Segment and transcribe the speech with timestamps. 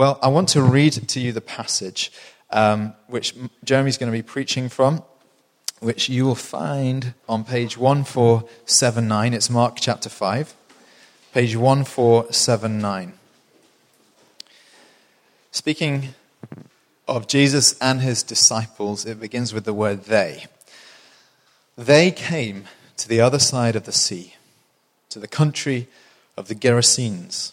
[0.00, 2.10] Well, I want to read to you the passage
[2.48, 5.02] um, which Jeremy's going to be preaching from,
[5.80, 9.34] which you will find on page 1479.
[9.34, 10.54] It's Mark chapter 5,
[11.34, 13.12] page 1479.
[15.50, 16.14] Speaking
[17.06, 20.46] of Jesus and his disciples, it begins with the word they.
[21.76, 22.64] They came
[22.96, 24.36] to the other side of the sea,
[25.10, 25.88] to the country
[26.38, 27.52] of the Gerasenes.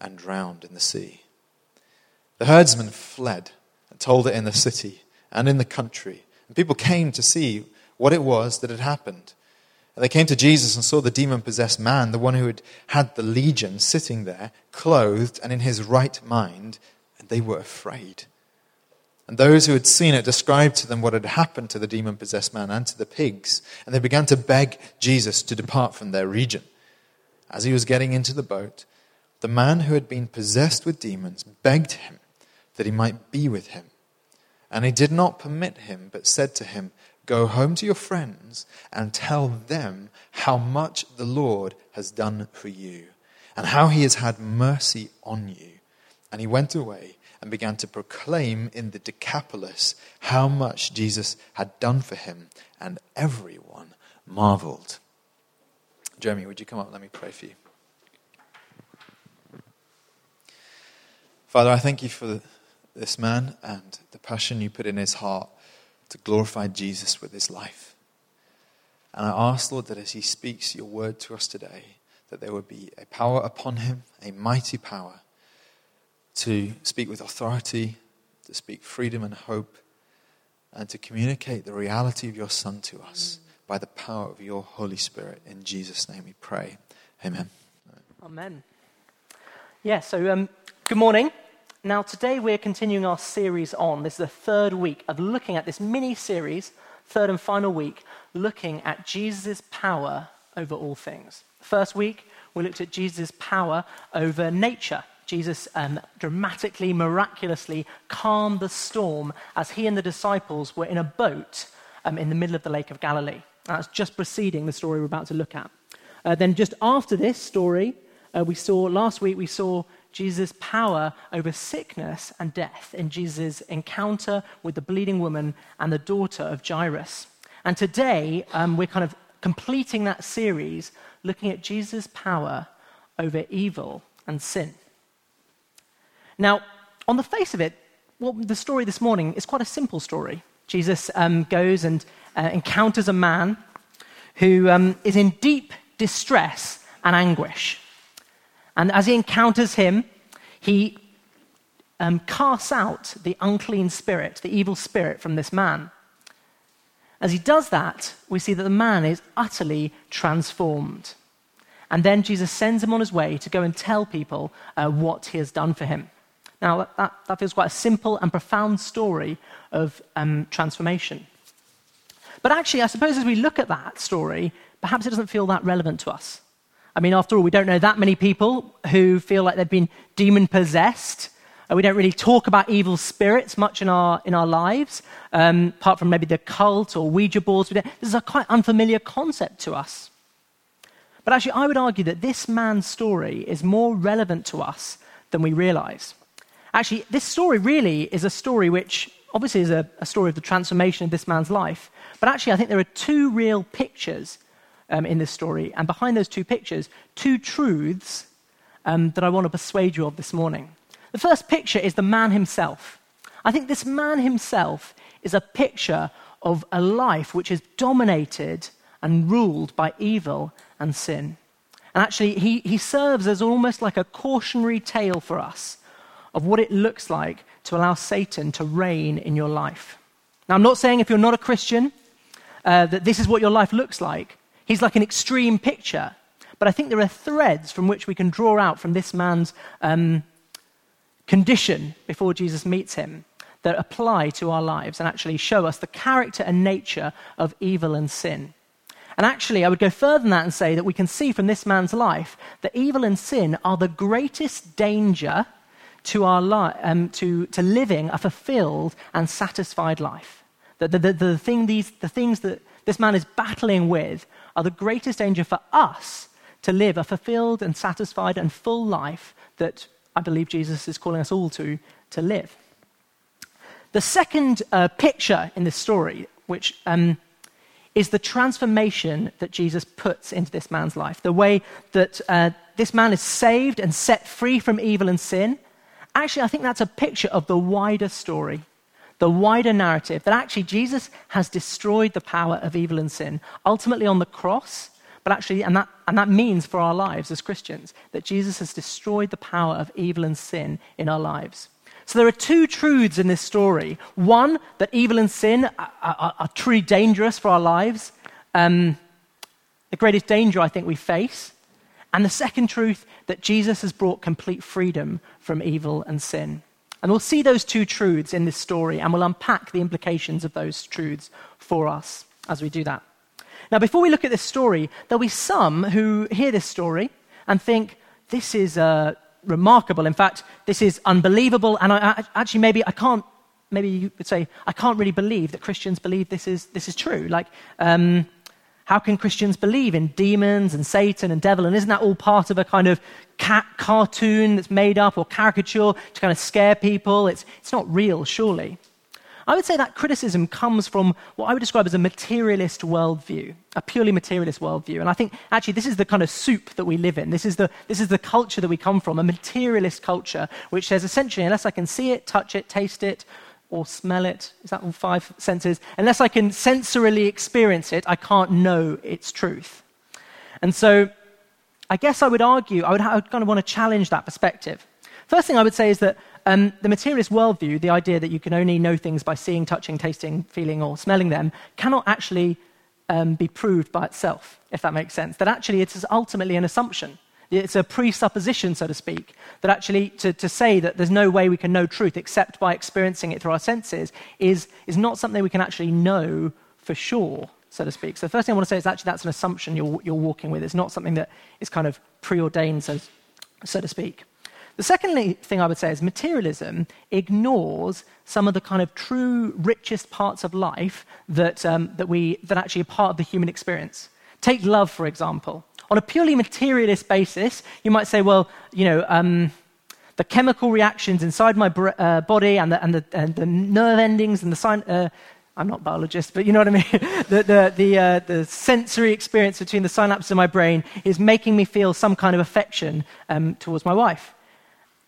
[0.00, 1.22] and drowned in the sea.
[2.38, 3.50] The herdsmen fled
[3.90, 6.24] and told it in the city and in the country.
[6.48, 9.34] And people came to see what it was that had happened.
[9.94, 12.62] And they came to Jesus and saw the demon possessed man, the one who had
[12.88, 16.78] had the legion, sitting there, clothed and in his right mind,
[17.18, 18.24] and they were afraid.
[19.28, 22.16] And those who had seen it described to them what had happened to the demon
[22.16, 23.62] possessed man and to the pigs.
[23.86, 26.64] And they began to beg Jesus to depart from their region.
[27.48, 28.86] As he was getting into the boat,
[29.40, 32.20] the man who had been possessed with demons begged him
[32.76, 33.86] that he might be with him.
[34.70, 36.92] And he did not permit him, but said to him,
[37.26, 42.68] Go home to your friends and tell them how much the Lord has done for
[42.68, 43.08] you
[43.56, 45.72] and how he has had mercy on you.
[46.32, 51.78] And he went away and began to proclaim in the Decapolis how much Jesus had
[51.80, 52.48] done for him,
[52.80, 53.94] and everyone
[54.26, 54.98] marveled.
[56.18, 56.92] Jeremy, would you come up?
[56.92, 57.54] Let me pray for you.
[61.50, 62.40] Father, I thank you for
[62.94, 65.48] this man and the passion you put in his heart
[66.10, 67.96] to glorify Jesus with his life.
[69.12, 71.96] And I ask, Lord, that as he speaks your word to us today,
[72.28, 75.22] that there would be a power upon him, a mighty power
[76.36, 77.96] to speak with authority,
[78.44, 79.76] to speak freedom and hope,
[80.72, 84.62] and to communicate the reality of your Son to us by the power of your
[84.62, 85.42] Holy Spirit.
[85.44, 86.78] In Jesus' name we pray.
[87.26, 87.50] Amen.
[88.22, 88.62] Amen.
[89.82, 90.48] Yeah, so um,
[90.90, 91.30] good morning.
[91.84, 94.02] Now, today we're continuing our series on.
[94.02, 96.72] This is the third week of looking at this mini series,
[97.04, 98.02] third and final week,
[98.34, 101.44] looking at Jesus' power over all things.
[101.60, 102.24] First week,
[102.54, 103.84] we looked at Jesus' power
[104.14, 105.04] over nature.
[105.26, 111.04] Jesus um, dramatically, miraculously calmed the storm as he and the disciples were in a
[111.04, 111.66] boat
[112.04, 113.42] um, in the middle of the Lake of Galilee.
[113.66, 115.70] That's just preceding the story we're about to look at.
[116.24, 117.94] Uh, then, just after this story,
[118.36, 123.60] uh, we saw last week, we saw Jesus' power over sickness and death in Jesus'
[123.62, 127.26] encounter with the bleeding woman and the daughter of Jairus.
[127.64, 132.66] And today, um, we're kind of completing that series looking at Jesus' power
[133.18, 134.74] over evil and sin.
[136.38, 136.62] Now,
[137.06, 137.74] on the face of it,
[138.18, 140.42] well, the story this morning is quite a simple story.
[140.66, 142.04] Jesus um, goes and
[142.36, 143.56] uh, encounters a man
[144.36, 147.79] who um, is in deep distress and anguish.
[148.76, 150.04] And as he encounters him,
[150.60, 150.96] he
[151.98, 155.90] um, casts out the unclean spirit, the evil spirit from this man.
[157.20, 161.14] As he does that, we see that the man is utterly transformed.
[161.90, 165.26] And then Jesus sends him on his way to go and tell people uh, what
[165.26, 166.08] he has done for him.
[166.62, 169.38] Now, that, that feels quite a simple and profound story
[169.72, 171.26] of um, transformation.
[172.42, 175.64] But actually, I suppose as we look at that story, perhaps it doesn't feel that
[175.64, 176.40] relevant to us.
[176.94, 179.88] I mean, after all, we don't know that many people who feel like they've been
[180.16, 181.30] demon possessed.
[181.70, 185.02] Uh, we don't really talk about evil spirits much in our, in our lives,
[185.32, 187.70] um, apart from maybe the cult or Ouija boards.
[187.70, 190.10] This is a quite unfamiliar concept to us.
[191.24, 194.98] But actually, I would argue that this man's story is more relevant to us
[195.30, 196.14] than we realize.
[196.74, 200.40] Actually, this story really is a story which obviously is a, a story of the
[200.40, 201.90] transformation of this man's life.
[202.18, 204.38] But actually, I think there are two real pictures
[204.90, 205.72] um, in this story.
[205.74, 208.26] And behind those two pictures, two truths
[208.84, 210.70] um, that I want to persuade you of this morning.
[211.12, 212.98] The first picture is the man himself.
[213.44, 216.10] I think this man himself is a picture
[216.42, 218.68] of a life which is dominated
[219.02, 221.36] and ruled by evil and sin.
[221.94, 225.78] And actually, he, he serves as almost like a cautionary tale for us
[226.34, 229.98] of what it looks like to allow Satan to reign in your life.
[230.48, 231.92] Now, I'm not saying if you're not a Christian
[232.64, 234.36] uh, that this is what your life looks like.
[234.70, 236.14] He's like an extreme picture.
[236.60, 239.52] But I think there are threads from which we can draw out from this man's
[239.82, 240.22] um,
[241.26, 243.24] condition before Jesus meets him
[243.62, 247.96] that apply to our lives and actually show us the character and nature of evil
[247.96, 248.54] and sin.
[249.16, 251.48] And actually, I would go further than that and say that we can see from
[251.48, 255.46] this man's life that evil and sin are the greatest danger
[256.04, 260.44] to, our li- um, to, to living a fulfilled and satisfied life.
[260.78, 264.26] The, the, the, the, thing these, the things that this man is battling with
[264.56, 266.28] are the greatest danger for us
[266.62, 271.20] to live a fulfilled and satisfied and full life that I believe Jesus is calling
[271.20, 271.78] us all to,
[272.10, 272.56] to live.
[273.92, 277.16] The second uh, picture in this story, which um,
[277.94, 281.22] is the transformation that Jesus puts into this man's life.
[281.22, 281.62] The way
[281.92, 285.58] that uh, this man is saved and set free from evil and sin.
[286.14, 288.62] Actually, I think that's a picture of the wider story,
[289.20, 294.06] the wider narrative that actually Jesus has destroyed the power of evil and sin, ultimately
[294.06, 294.90] on the cross.
[295.22, 298.72] But actually, and that, and that means for our lives as Christians, that Jesus has
[298.72, 301.68] destroyed the power of evil and sin in our lives.
[302.06, 303.98] So there are two truths in this story.
[304.14, 308.12] One, that evil and sin are, are, are truly dangerous for our lives,
[308.54, 308.96] um,
[309.90, 311.52] the greatest danger I think we face.
[312.12, 316.62] And the second truth, that Jesus has brought complete freedom from evil and sin.
[317.02, 320.52] And we'll see those two truths in this story, and we'll unpack the implications of
[320.52, 323.02] those truths for us as we do that.
[323.70, 327.10] Now, before we look at this story, there'll be some who hear this story
[327.46, 327.96] and think,
[328.30, 329.14] this is uh,
[329.44, 330.06] remarkable.
[330.06, 331.78] In fact, this is unbelievable.
[331.80, 333.24] And I, I, actually, maybe I can't,
[333.70, 336.94] maybe you could say, I can't really believe that Christians believe this is, this is
[336.94, 337.26] true.
[337.28, 337.46] Like,
[337.78, 338.26] um,
[338.90, 341.64] how can Christians believe in demons and Satan and devil?
[341.64, 343.00] And isn't that all part of a kind of
[343.38, 347.28] cat cartoon that's made up or caricature to kind of scare people?
[347.28, 348.78] It's, it's not real, surely.
[349.46, 353.54] I would say that criticism comes from what I would describe as a materialist worldview,
[353.76, 354.98] a purely materialist worldview.
[354.98, 357.30] And I think actually this is the kind of soup that we live in.
[357.30, 360.88] This is the, this is the culture that we come from, a materialist culture, which
[360.88, 363.24] says essentially, unless I can see it, touch it, taste it,
[363.70, 365.80] or smell it, is that all five senses?
[365.96, 369.82] Unless I can sensorily experience it, I can't know its truth.
[370.62, 371.08] And so
[371.88, 374.24] I guess I would argue, I would, I would kind of want to challenge that
[374.24, 374.86] perspective.
[375.26, 378.40] First thing I would say is that um, the materialist worldview, the idea that you
[378.40, 382.56] can only know things by seeing, touching, tasting, feeling, or smelling them, cannot actually
[383.08, 385.36] um, be proved by itself, if that makes sense.
[385.36, 387.18] That actually it is ultimately an assumption.
[387.50, 391.48] It's a presupposition, so to speak, that actually to, to say that there's no way
[391.48, 395.42] we can know truth except by experiencing it through our senses is, is not something
[395.42, 398.16] we can actually know for sure, so to speak.
[398.16, 400.14] So the first thing I want to say is actually that's an assumption you're, you're
[400.14, 400.62] walking with.
[400.62, 401.28] It's not something that
[401.58, 403.00] is kind of preordained, so,
[403.64, 404.22] so to speak.
[404.76, 409.52] The second thing I would say is materialism ignores some of the kind of true
[409.58, 413.48] richest parts of life that, um, that, we, that actually are part of the human
[413.48, 414.08] experience.
[414.40, 415.66] Take love, for example.
[415.90, 419.50] On a purely materialist basis, you might say, well, you know, um,
[420.16, 424.42] the chemical reactions inside my uh, body and the, and, the, and the nerve endings
[424.42, 424.82] and the sign.
[424.82, 425.08] Uh,
[425.56, 426.84] I'm not biologist, but you know what I mean?
[426.92, 431.56] the, the, the, uh, the, sensory experience between the synapses in my brain is making
[431.56, 434.34] me feel some kind of affection um, towards my wife.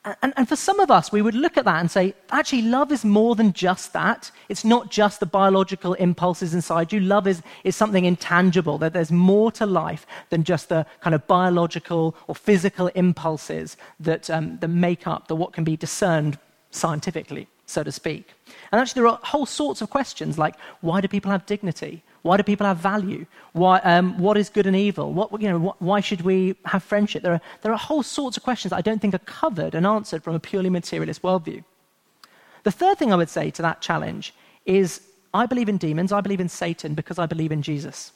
[0.05, 2.91] And, and, for some of us, we would look at that and say, actually, love
[2.91, 4.33] is more than just that.
[4.49, 6.99] It's not just the biological impulses inside you.
[6.99, 11.25] Love is, is something intangible, that there's more to life than just the kind of
[11.29, 16.37] biological or physical impulses that, um, that make up the what can be discerned
[16.73, 18.27] scientifically, so to speak.
[18.73, 22.03] And actually, there are whole sorts of questions like why do people have dignity?
[22.23, 23.27] Why do people have value?
[23.53, 25.13] Why, um, what is good and evil?
[25.13, 27.23] What, you know, why should we have friendship?
[27.23, 29.87] There are, there are whole sorts of questions that I don't think are covered and
[29.87, 31.65] answered from a purely materialist worldview.
[32.63, 34.35] The third thing I would say to that challenge
[34.67, 35.01] is
[35.35, 38.13] I believe in demons, I believe in Satan because I believe in Jesus.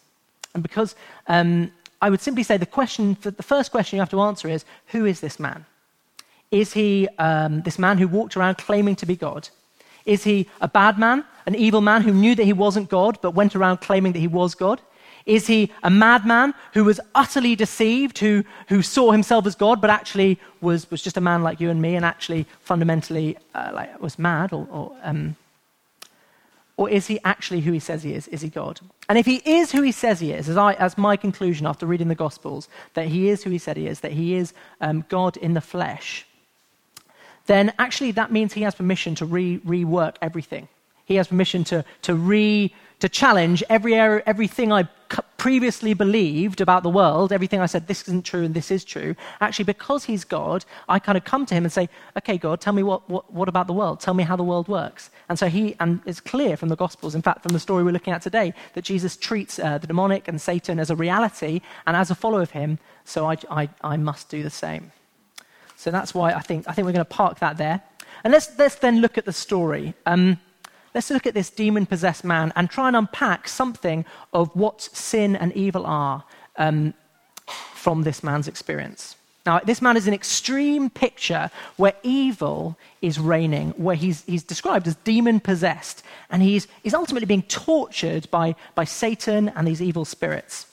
[0.55, 0.95] And because
[1.27, 4.65] um, I would simply say the question, the first question you have to answer is
[4.87, 5.67] who is this man?
[6.51, 9.49] Is he um, this man who walked around claiming to be God?
[10.07, 13.33] Is he a bad man, an evil man who knew that he wasn't God but
[13.33, 14.81] went around claiming that he was God?
[15.27, 19.91] Is he a madman who was utterly deceived, who, who saw himself as God but
[19.91, 24.01] actually was, was just a man like you and me and actually fundamentally uh, like,
[24.01, 24.53] was mad?
[24.53, 25.35] Or, or, um,
[26.77, 28.29] or is he actually who he says he is?
[28.29, 28.81] Is he God?
[29.09, 31.87] And if he is who he says he is, as, I, as my conclusion after
[31.87, 35.05] reading the Gospels, that he is who he said he is, that he is um,
[35.09, 36.26] God in the flesh,
[37.47, 40.69] then actually that means he has permission to re- rework everything.
[41.05, 44.89] He has permission to, to, re, to challenge every area, everything I
[45.37, 49.15] previously believed about the world, everything I said, this isn't true and this is true.
[49.41, 52.73] Actually, because he's God, I kind of come to him and say, okay, God, tell
[52.73, 54.01] me what, what, what about the world?
[54.01, 55.11] Tell me how the world works.
[55.29, 57.93] And so he, and it's clear from the Gospels, in fact, from the story we're
[57.93, 61.97] looking at today, that Jesus treats uh, the demonic and Satan as a reality, and
[61.97, 64.91] as a follower of him, so I, I, I must do the same.
[65.77, 67.83] So that's why I think, I think we're going to park that there.
[68.25, 69.95] And let's, let's then look at the story.
[70.07, 70.41] Um,
[70.95, 75.37] let's look at this demon possessed man and try and unpack something of what sin
[75.37, 76.25] and evil are
[76.57, 76.95] um,
[77.75, 79.17] from this man's experience.
[79.45, 84.89] Now, this man is an extreme picture where evil is reigning, where he's, he's described
[84.89, 90.05] as demon possessed, and he's, he's ultimately being tortured by, by Satan and these evil
[90.05, 90.67] spirits.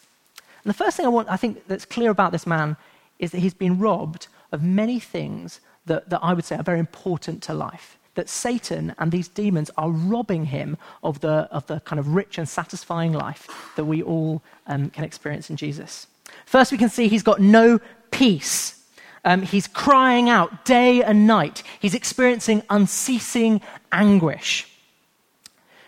[0.64, 2.76] And the first thing I, want, I think that's clear about this man
[3.20, 6.80] is that he's been robbed of many things that, that I would say are very
[6.80, 7.98] important to life.
[8.16, 12.38] That Satan and these demons are robbing him of the, of the kind of rich
[12.38, 16.08] and satisfying life that we all um, can experience in Jesus.
[16.46, 17.80] First, we can see he's got no
[18.12, 18.80] peace.
[19.26, 21.64] Um, he's crying out day and night.
[21.80, 24.68] He's experiencing unceasing anguish.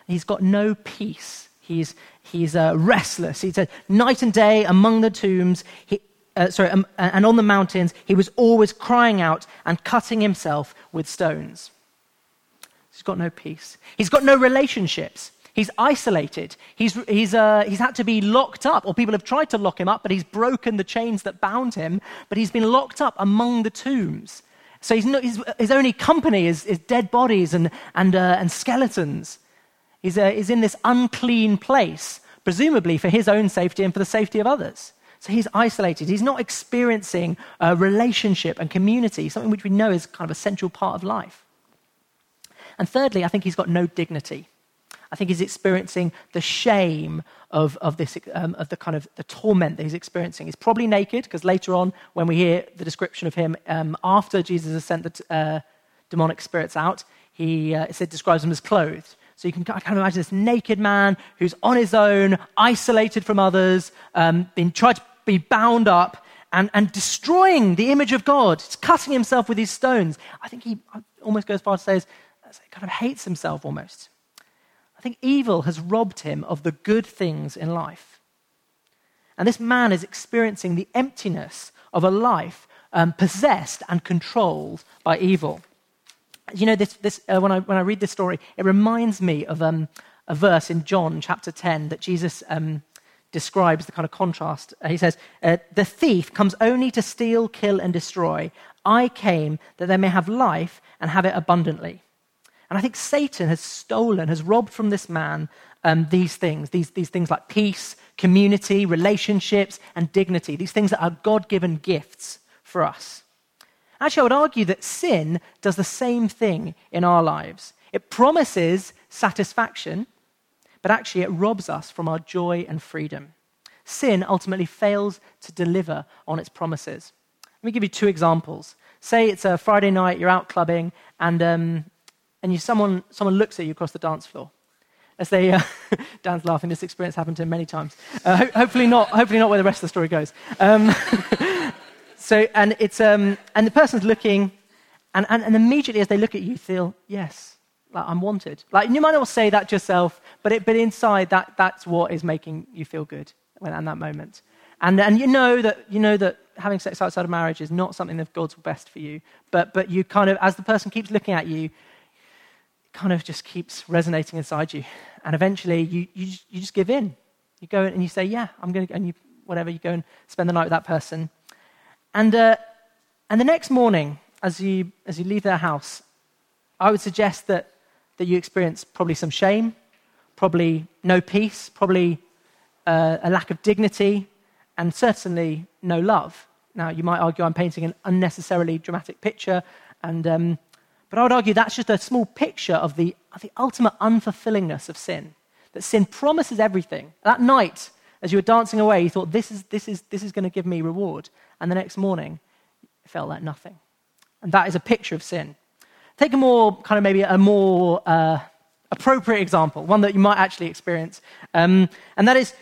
[0.07, 1.49] He's got no peace.
[1.59, 3.41] He's, he's uh, restless.
[3.41, 5.63] He's uh, night and day among the tombs.
[5.85, 5.99] He,
[6.35, 10.75] uh, sorry, um, and on the mountains, he was always crying out and cutting himself
[10.91, 11.71] with stones.
[12.91, 13.77] He's got no peace.
[13.97, 15.31] He's got no relationships.
[15.53, 16.57] He's isolated.
[16.75, 19.79] He's, he's, uh, he's had to be locked up, or people have tried to lock
[19.79, 23.15] him up, but he's broken the chains that bound him, but he's been locked up
[23.17, 24.43] among the tombs.
[24.81, 29.39] So he's his, his only company is, is, dead bodies and, and, uh, and skeletons.
[30.01, 34.05] He's, uh, he's in this unclean place, presumably for his own safety and for the
[34.05, 34.91] safety of others.
[35.25, 36.07] So he's isolated.
[36.07, 40.39] He's not experiencing a relationship and community, something which we know is kind of a
[40.39, 41.43] central part of life.
[42.77, 44.49] And thirdly, I think he's got no dignity.
[45.11, 49.23] I think he's experiencing the shame of, of, this, um, of the kind of the
[49.23, 50.45] torment that he's experiencing.
[50.45, 54.43] He's probably naked, because later on, when we hear the description of him um, after
[54.43, 55.59] Jesus has sent the uh,
[56.11, 57.03] demonic spirits out,
[57.33, 59.15] he uh, it describes him as clothed.
[59.37, 63.39] So you can kind of imagine this naked man who's on his own, isolated from
[63.39, 68.61] others, um, been tried to be bound up and, and destroying the image of God.
[68.61, 70.17] He's cutting himself with these stones.
[70.41, 70.77] I think he
[71.21, 74.09] almost goes far to say, he kind of hates himself almost.
[74.97, 78.19] I think evil has robbed him of the good things in life.
[79.37, 85.17] And this man is experiencing the emptiness of a life um, possessed and controlled by
[85.17, 85.61] evil.
[86.53, 89.45] You know, this, this, uh, when, I, when I read this story, it reminds me
[89.45, 89.89] of um,
[90.27, 92.83] a verse in John chapter 10 that Jesus um,
[93.35, 94.73] describes the kind of contrast.
[94.81, 98.49] Uh, he says, uh, The thief comes only to steal, kill, and destroy.
[98.85, 102.01] I came that they may have life and have it abundantly.
[102.69, 105.49] And I think Satan has stolen, has robbed from this man
[105.83, 111.03] um, these things, these, these things like peace, community, relationships, and dignity, these things that
[111.03, 113.23] are God given gifts for us.
[113.99, 117.73] Actually, I would argue that sin does the same thing in our lives.
[117.91, 120.07] It promises satisfaction,
[120.85, 123.33] but actually it robs us from our joy and freedom.
[123.85, 127.11] Sin ultimately fails to deliver on its promises.
[127.43, 128.75] Let me give you two examples.
[128.99, 131.85] Say it's a Friday night, you're out clubbing, and, um,
[132.43, 134.51] and you, someone, someone looks at you across the dance floor.
[135.17, 135.61] As they, uh,
[136.21, 137.97] Dan's laughing, this experience happened to him many times.
[138.23, 140.33] Uh, ho- hopefully, not, hopefully not where the rest of the story goes.
[140.59, 140.93] Um,
[142.15, 144.51] so, and, it's, um, and the person's looking,
[145.15, 147.54] and, and, and immediately as they look at you, you feel, yes,
[147.95, 148.63] like I'm wanted.
[148.71, 152.11] Like you might not say that to yourself, but, it, but inside that, that's what
[152.11, 154.41] is making you feel good when, in that moment.
[154.81, 157.95] And, and you, know that, you know that having sex outside of marriage is not
[157.95, 159.21] something that God's best for you.
[159.49, 161.71] But, but you kind of, as the person keeps looking at you, it
[162.93, 164.83] kind of just keeps resonating inside you.
[165.23, 167.15] And eventually you, you, just, you just give in.
[167.61, 169.13] You go and you say, yeah, I'm to, and you,
[169.45, 171.29] whatever, you go and spend the night with that person.
[172.13, 172.57] And, uh,
[173.29, 176.03] and the next morning, as you, as you leave their house,
[176.79, 177.71] I would suggest that
[178.17, 179.75] that you experience probably some shame,
[180.35, 182.19] probably no peace, probably
[182.87, 184.27] uh, a lack of dignity,
[184.77, 186.47] and certainly no love.
[186.73, 189.63] Now, you might argue I'm painting an unnecessarily dramatic picture,
[190.05, 190.59] And, um,
[191.09, 194.87] but I would argue that's just a small picture of the, of the ultimate unfulfillingness
[194.89, 195.33] of sin.
[195.73, 197.13] That sin promises everything.
[197.23, 197.89] That night,
[198.21, 200.49] as you were dancing away, you thought, this is, this is, this is going to
[200.49, 201.29] give me reward.
[201.59, 202.39] And the next morning,
[203.03, 203.79] it felt like nothing.
[204.41, 205.55] And that is a picture of sin.
[206.17, 208.39] Take a more, kind of maybe a more uh,
[208.91, 211.21] appropriate example, one that you might actually experience.
[211.53, 212.53] Um, and that is,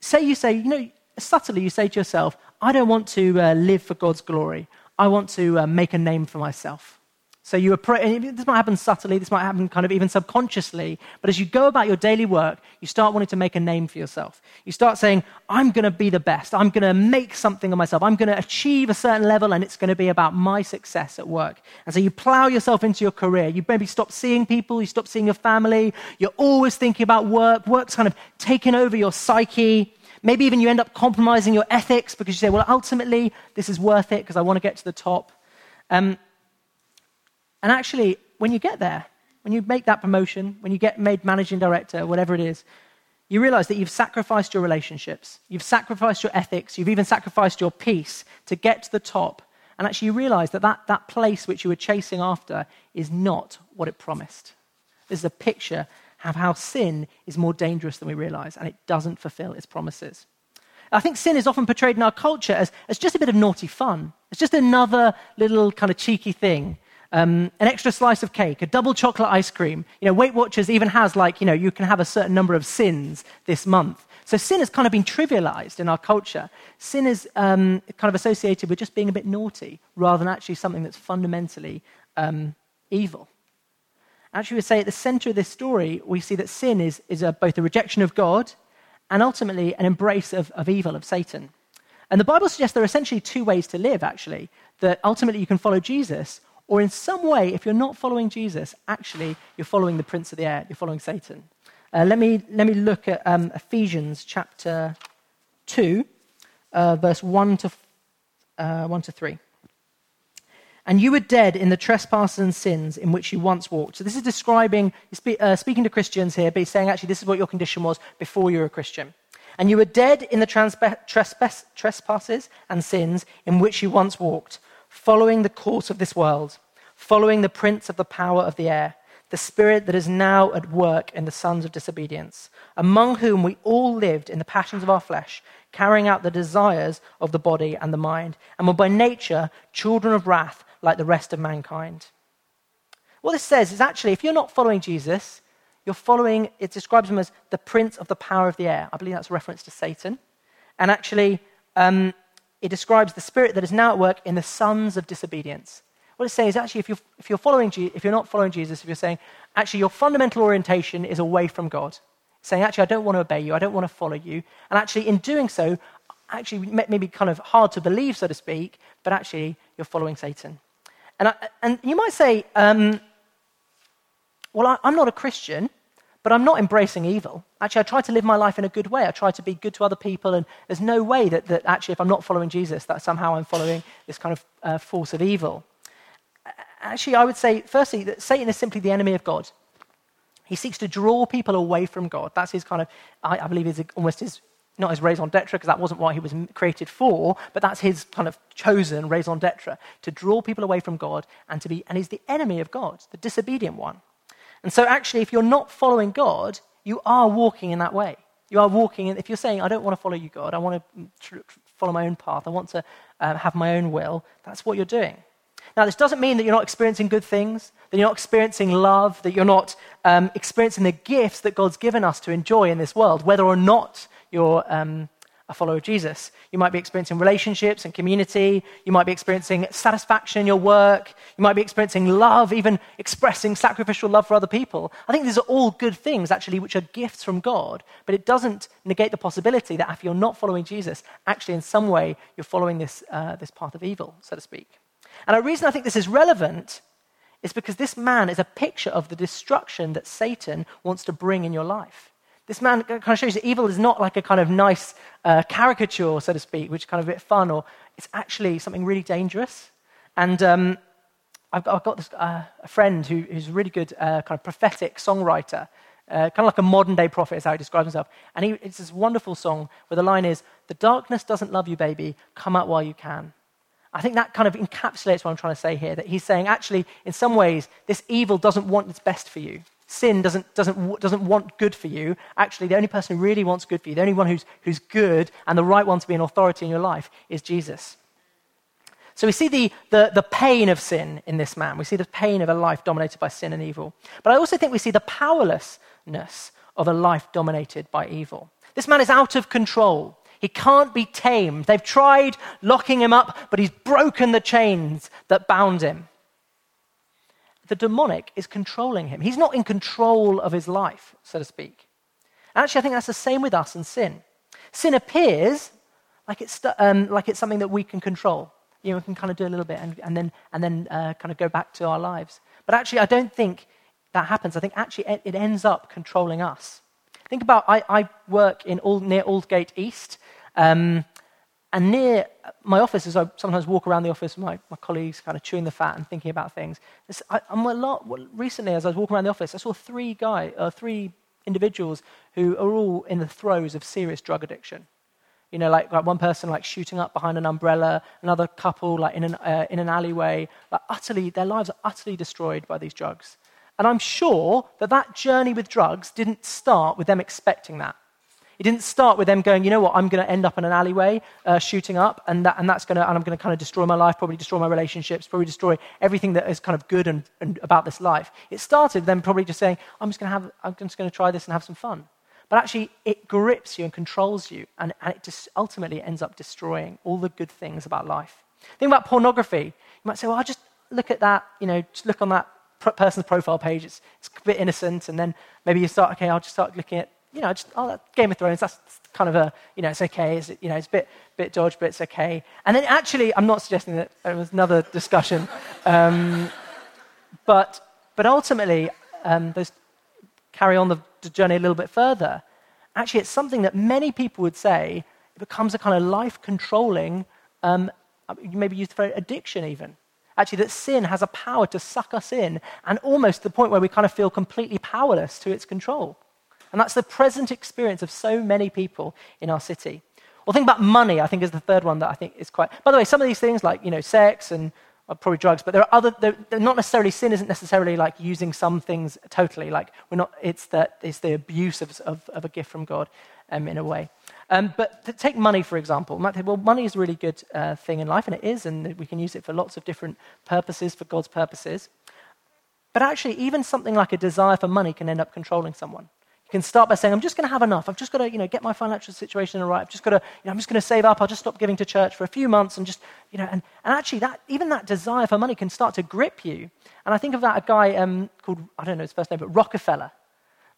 [0.00, 3.54] say you say, you know, subtly you say to yourself, I don't want to uh,
[3.54, 4.68] live for God's glory.
[4.98, 7.00] I want to uh, make a name for myself.
[7.46, 11.28] So you approach, this might happen subtly, this might happen kind of even subconsciously, but
[11.28, 13.98] as you go about your daily work, you start wanting to make a name for
[13.98, 14.40] yourself.
[14.64, 16.54] You start saying, I'm going to be the best.
[16.54, 18.02] I'm going to make something of myself.
[18.02, 21.18] I'm going to achieve a certain level, and it's going to be about my success
[21.18, 21.60] at work.
[21.84, 23.48] And so you plow yourself into your career.
[23.48, 25.92] You maybe stop seeing people, you stop seeing your family.
[26.18, 27.66] You're always thinking about work.
[27.66, 29.94] Work's kind of taken over your psyche.
[30.22, 33.78] Maybe even you end up compromising your ethics because you say, well, ultimately, this is
[33.78, 35.30] worth it because I want to get to the top.
[35.90, 36.16] Um,
[37.64, 39.06] and actually, when you get there,
[39.40, 42.62] when you make that promotion, when you get made managing director, whatever it is,
[43.30, 47.70] you realize that you've sacrificed your relationships, you've sacrificed your ethics, you've even sacrificed your
[47.70, 49.40] peace to get to the top.
[49.78, 53.56] And actually, you realize that, that that place which you were chasing after is not
[53.74, 54.52] what it promised.
[55.08, 55.86] This is a picture
[56.22, 60.26] of how sin is more dangerous than we realize, and it doesn't fulfill its promises.
[60.92, 63.34] I think sin is often portrayed in our culture as, as just a bit of
[63.34, 64.12] naughty fun.
[64.30, 66.76] It's just another little kind of cheeky thing
[67.12, 69.84] um, an extra slice of cake, a double chocolate ice cream.
[70.00, 72.54] You know, Weight Watchers even has like, you know, you can have a certain number
[72.54, 74.04] of sins this month.
[74.24, 76.48] So sin has kind of been trivialized in our culture.
[76.78, 80.54] Sin is um, kind of associated with just being a bit naughty rather than actually
[80.54, 81.82] something that's fundamentally
[82.16, 82.54] um,
[82.90, 83.28] evil.
[84.32, 87.22] Actually, we say at the center of this story, we see that sin is, is
[87.22, 88.52] a, both a rejection of God
[89.10, 91.50] and ultimately an embrace of, of evil, of Satan.
[92.10, 94.48] And the Bible suggests there are essentially two ways to live, actually.
[94.80, 98.74] That ultimately you can follow Jesus, or in some way, if you're not following Jesus,
[98.88, 101.42] actually, you're following the prince of the air, you're following Satan.
[101.92, 104.96] Uh, let, me, let me look at um, Ephesians chapter
[105.66, 106.04] 2,
[106.72, 107.70] uh, verse 1 to,
[108.58, 109.38] uh, 1 to 3.
[110.86, 113.96] And you were dead in the trespasses and sins in which you once walked.
[113.96, 114.92] So this is describing,
[115.40, 117.98] uh, speaking to Christians here, but he's saying actually this is what your condition was
[118.18, 119.14] before you were a Christian.
[119.56, 124.58] And you were dead in the trespass, trespasses and sins in which you once walked
[124.94, 126.58] following the course of this world,
[127.04, 128.94] following the prince of the power of the air,
[129.28, 133.58] the spirit that is now at work in the sons of disobedience, among whom we
[133.62, 137.76] all lived in the passions of our flesh, carrying out the desires of the body
[137.76, 142.06] and the mind, and were by nature children of wrath like the rest of mankind.
[143.20, 145.42] What this says is actually, if you're not following Jesus,
[145.84, 148.88] you're following, it describes him as the prince of the power of the air.
[148.92, 150.18] I believe that's a reference to Satan.
[150.78, 151.40] And actually,
[151.76, 152.14] um,
[152.62, 155.82] it describes the spirit that is now at work in the sons of disobedience.
[156.16, 158.82] What it's saying is actually, if you're, if you're, following, if you're not following Jesus,
[158.82, 159.18] if you're saying,
[159.56, 161.98] actually, your fundamental orientation is away from God,
[162.42, 164.78] saying, actually, I don't want to obey you, I don't want to follow you, and
[164.78, 165.78] actually, in doing so,
[166.30, 170.58] actually, maybe kind of hard to believe, so to speak, but actually, you're following Satan.
[171.18, 173.00] And, I, and you might say, um,
[174.52, 175.70] well, I, I'm not a Christian,
[176.22, 177.44] but I'm not embracing evil.
[177.60, 179.06] Actually, I try to live my life in a good way.
[179.06, 181.92] I try to be good to other people, and there's no way that, that actually,
[181.92, 185.20] if I'm not following Jesus, that somehow I'm following this kind of uh, force of
[185.20, 185.64] evil.
[186.84, 189.50] Actually, I would say, firstly, that Satan is simply the enemy of God.
[190.44, 192.32] He seeks to draw people away from God.
[192.34, 192.88] That's his kind of,
[193.22, 194.42] I, I believe, is almost his,
[194.76, 198.04] not his raison d'etre, because that wasn't what he was created for, but that's his
[198.04, 201.96] kind of chosen raison d'etre, to draw people away from God and to be, and
[201.96, 204.02] he's the enemy of God, the disobedient one.
[204.62, 208.16] And so, actually, if you're not following God, you are walking in that way.
[208.50, 210.58] You are walking in, if you're saying, I don't want to follow you, God, I
[210.58, 210.82] want
[211.22, 211.44] to
[211.78, 212.84] follow my own path, I want to
[213.20, 215.16] um, have my own will, that's what you're doing.
[215.76, 219.20] Now, this doesn't mean that you're not experiencing good things, that you're not experiencing love,
[219.22, 222.94] that you're not um, experiencing the gifts that God's given us to enjoy in this
[222.94, 225.08] world, whether or not you're um,
[225.48, 226.32] a follower of Jesus.
[226.52, 228.62] You might be experiencing relationships and community.
[228.84, 231.12] You might be experiencing satisfaction in your work.
[231.36, 234.92] You might be experiencing love, even expressing sacrificial love for other people.
[235.06, 237.82] I think these are all good things, actually, which are gifts from God.
[238.06, 241.88] But it doesn't negate the possibility that if you're not following Jesus, actually, in some
[241.88, 244.78] way, you're following this, uh, this path of evil, so to speak.
[245.26, 246.80] And the reason I think this is relevant
[247.42, 251.44] is because this man is a picture of the destruction that Satan wants to bring
[251.44, 252.12] in your life.
[252.46, 255.42] This man kind of shows that evil is not like a kind of nice uh,
[255.48, 257.64] caricature, so to speak, which is kind of a bit fun, or
[257.96, 259.70] it's actually something really dangerous.
[260.16, 260.78] And um,
[261.52, 264.38] I've, got, I've, got, this, uh, a friend who, who's a really good uh, kind
[264.38, 265.68] of prophetic songwriter,
[266.10, 268.08] uh, kind of like a modern day prophet, is how he describes himself.
[268.34, 271.76] And he, it's this wonderful song where the line is The darkness doesn't love you,
[271.76, 272.14] baby.
[272.34, 273.32] Come out while you can.
[273.94, 276.48] I think that kind of encapsulates what I'm trying to say here that he's saying,
[276.48, 279.62] actually, in some ways, this evil doesn't want what's best for you.
[279.86, 282.16] Sin doesn't, doesn't, doesn't want good for you.
[282.36, 284.80] Actually, the only person who really wants good for you, the only one who's, who's
[284.80, 287.96] good and the right one to be an authority in your life is Jesus.
[289.14, 291.78] So we see the, the, the pain of sin in this man.
[291.78, 293.94] We see the pain of a life dominated by sin and evil.
[294.24, 298.50] But I also think we see the powerlessness of a life dominated by evil.
[298.74, 300.18] This man is out of control.
[300.44, 301.64] He can't be tamed.
[301.64, 306.06] They've tried locking him up, but he's broken the chains that bound him.
[307.68, 309.22] The demonic is controlling him.
[309.22, 311.88] He's not in control of his life, so to speak.
[312.54, 314.22] Actually, I think that's the same with us and sin.
[314.70, 315.70] Sin appears
[316.28, 318.52] like it's, um, like it's something that we can control.
[318.82, 320.88] You know, we can kind of do a little bit and, and then, and then
[320.90, 322.42] uh, kind of go back to our lives.
[322.66, 323.66] But actually, I don't think
[324.12, 324.58] that happens.
[324.58, 326.82] I think actually it ends up controlling us.
[327.28, 330.18] Think about I, I work in near Aldgate East,
[330.56, 331.04] um,
[331.72, 332.26] and near
[332.62, 335.42] my office, as I sometimes walk around the office with my, my colleagues, kind of
[335.42, 336.78] chewing the fat and thinking about things.
[337.28, 339.72] I, am a lot, well, recently, as I was walking around the office, I saw
[339.72, 341.12] three guy, uh, three
[341.46, 342.02] individuals
[342.34, 344.86] who are all in the throes of serious drug addiction.
[345.50, 349.14] You know, like, like one person like shooting up behind an umbrella, another couple like
[349.14, 350.48] in an, uh, in an alleyway.
[350.70, 353.36] Like utterly, their lives are utterly destroyed by these drugs.
[353.78, 357.96] And I'm sure that that journey with drugs didn't start with them expecting that.
[358.58, 360.64] It didn't start with them going, you know what, I'm going to end up in
[360.64, 363.52] an alleyway uh, shooting up, and, that, and, that's gonna, and I'm going to kind
[363.52, 366.86] of destroy my life, probably destroy my relationships, probably destroy everything that is kind of
[366.86, 368.30] good and, and about this life.
[368.50, 371.14] It started them probably just saying, I'm just going to have, I'm just going to
[371.14, 372.06] try this and have some fun.
[372.48, 376.36] But actually, it grips you and controls you, and, and it just ultimately ends up
[376.36, 378.44] destroying all the good things about life.
[378.78, 379.64] Think about pornography.
[379.64, 379.72] You
[380.04, 380.60] might say, well, I'll just
[380.90, 382.46] look at that, you know, just look on that
[382.92, 383.84] person's profile page.
[383.84, 386.98] It's, it's a bit innocent, and then maybe you start, okay, I'll just start looking
[386.98, 388.78] at, you know, just, oh, Game of Thrones, that's
[389.12, 390.36] kind of a, you know, it's okay.
[390.38, 392.44] It's, you know, it's a bit, bit dodge, but it's okay.
[392.64, 395.48] And then actually, I'm not suggesting that there was another discussion,
[395.86, 396.50] um,
[397.46, 397.80] but,
[398.16, 398.90] but ultimately,
[399.24, 399.72] um, those
[400.52, 402.42] carry on the, the journey a little bit further.
[402.96, 407.24] Actually, it's something that many people would say it becomes a kind of life controlling,
[407.62, 407.90] um,
[408.52, 409.96] maybe used for addiction even.
[410.36, 413.70] Actually, that sin has a power to suck us in, and almost to the point
[413.70, 416.18] where we kind of feel completely powerless to its control.
[416.72, 420.02] And that's the present experience of so many people in our city.
[420.44, 422.70] Well, think about money, I think, is the third one that I think is quite.
[422.82, 424.72] By the way, some of these things, like you know, sex and
[425.06, 426.14] well, probably drugs, but there are other.
[426.18, 427.32] They're not necessarily sin.
[427.32, 429.70] Isn't necessarily like using some things totally.
[429.70, 430.32] Like we're not.
[430.42, 433.08] It's that it's the abuse of, of, of a gift from God,
[433.50, 434.08] um, in a way.
[434.50, 436.18] Um, but take money, for example.
[436.18, 438.66] Might think, well, money is a really good uh, thing in life, and it is,
[438.66, 441.88] and we can use it for lots of different purposes, for God's purposes.
[442.92, 446.08] But actually, even something like a desire for money can end up controlling someone.
[446.46, 447.88] You can start by saying, I'm just going to have enough.
[447.88, 449.80] I've just got to you know, get my financial situation right.
[449.80, 451.20] I've just got to, you know, I'm just going to save up.
[451.20, 453.00] I'll just stop giving to church for a few months and just,
[453.32, 456.44] you know, and, and actually that, even that desire for money can start to grip
[456.44, 456.70] you.
[457.06, 459.38] And I think of that a guy um, called, I don't know his first name,
[459.40, 460.12] but Rockefeller.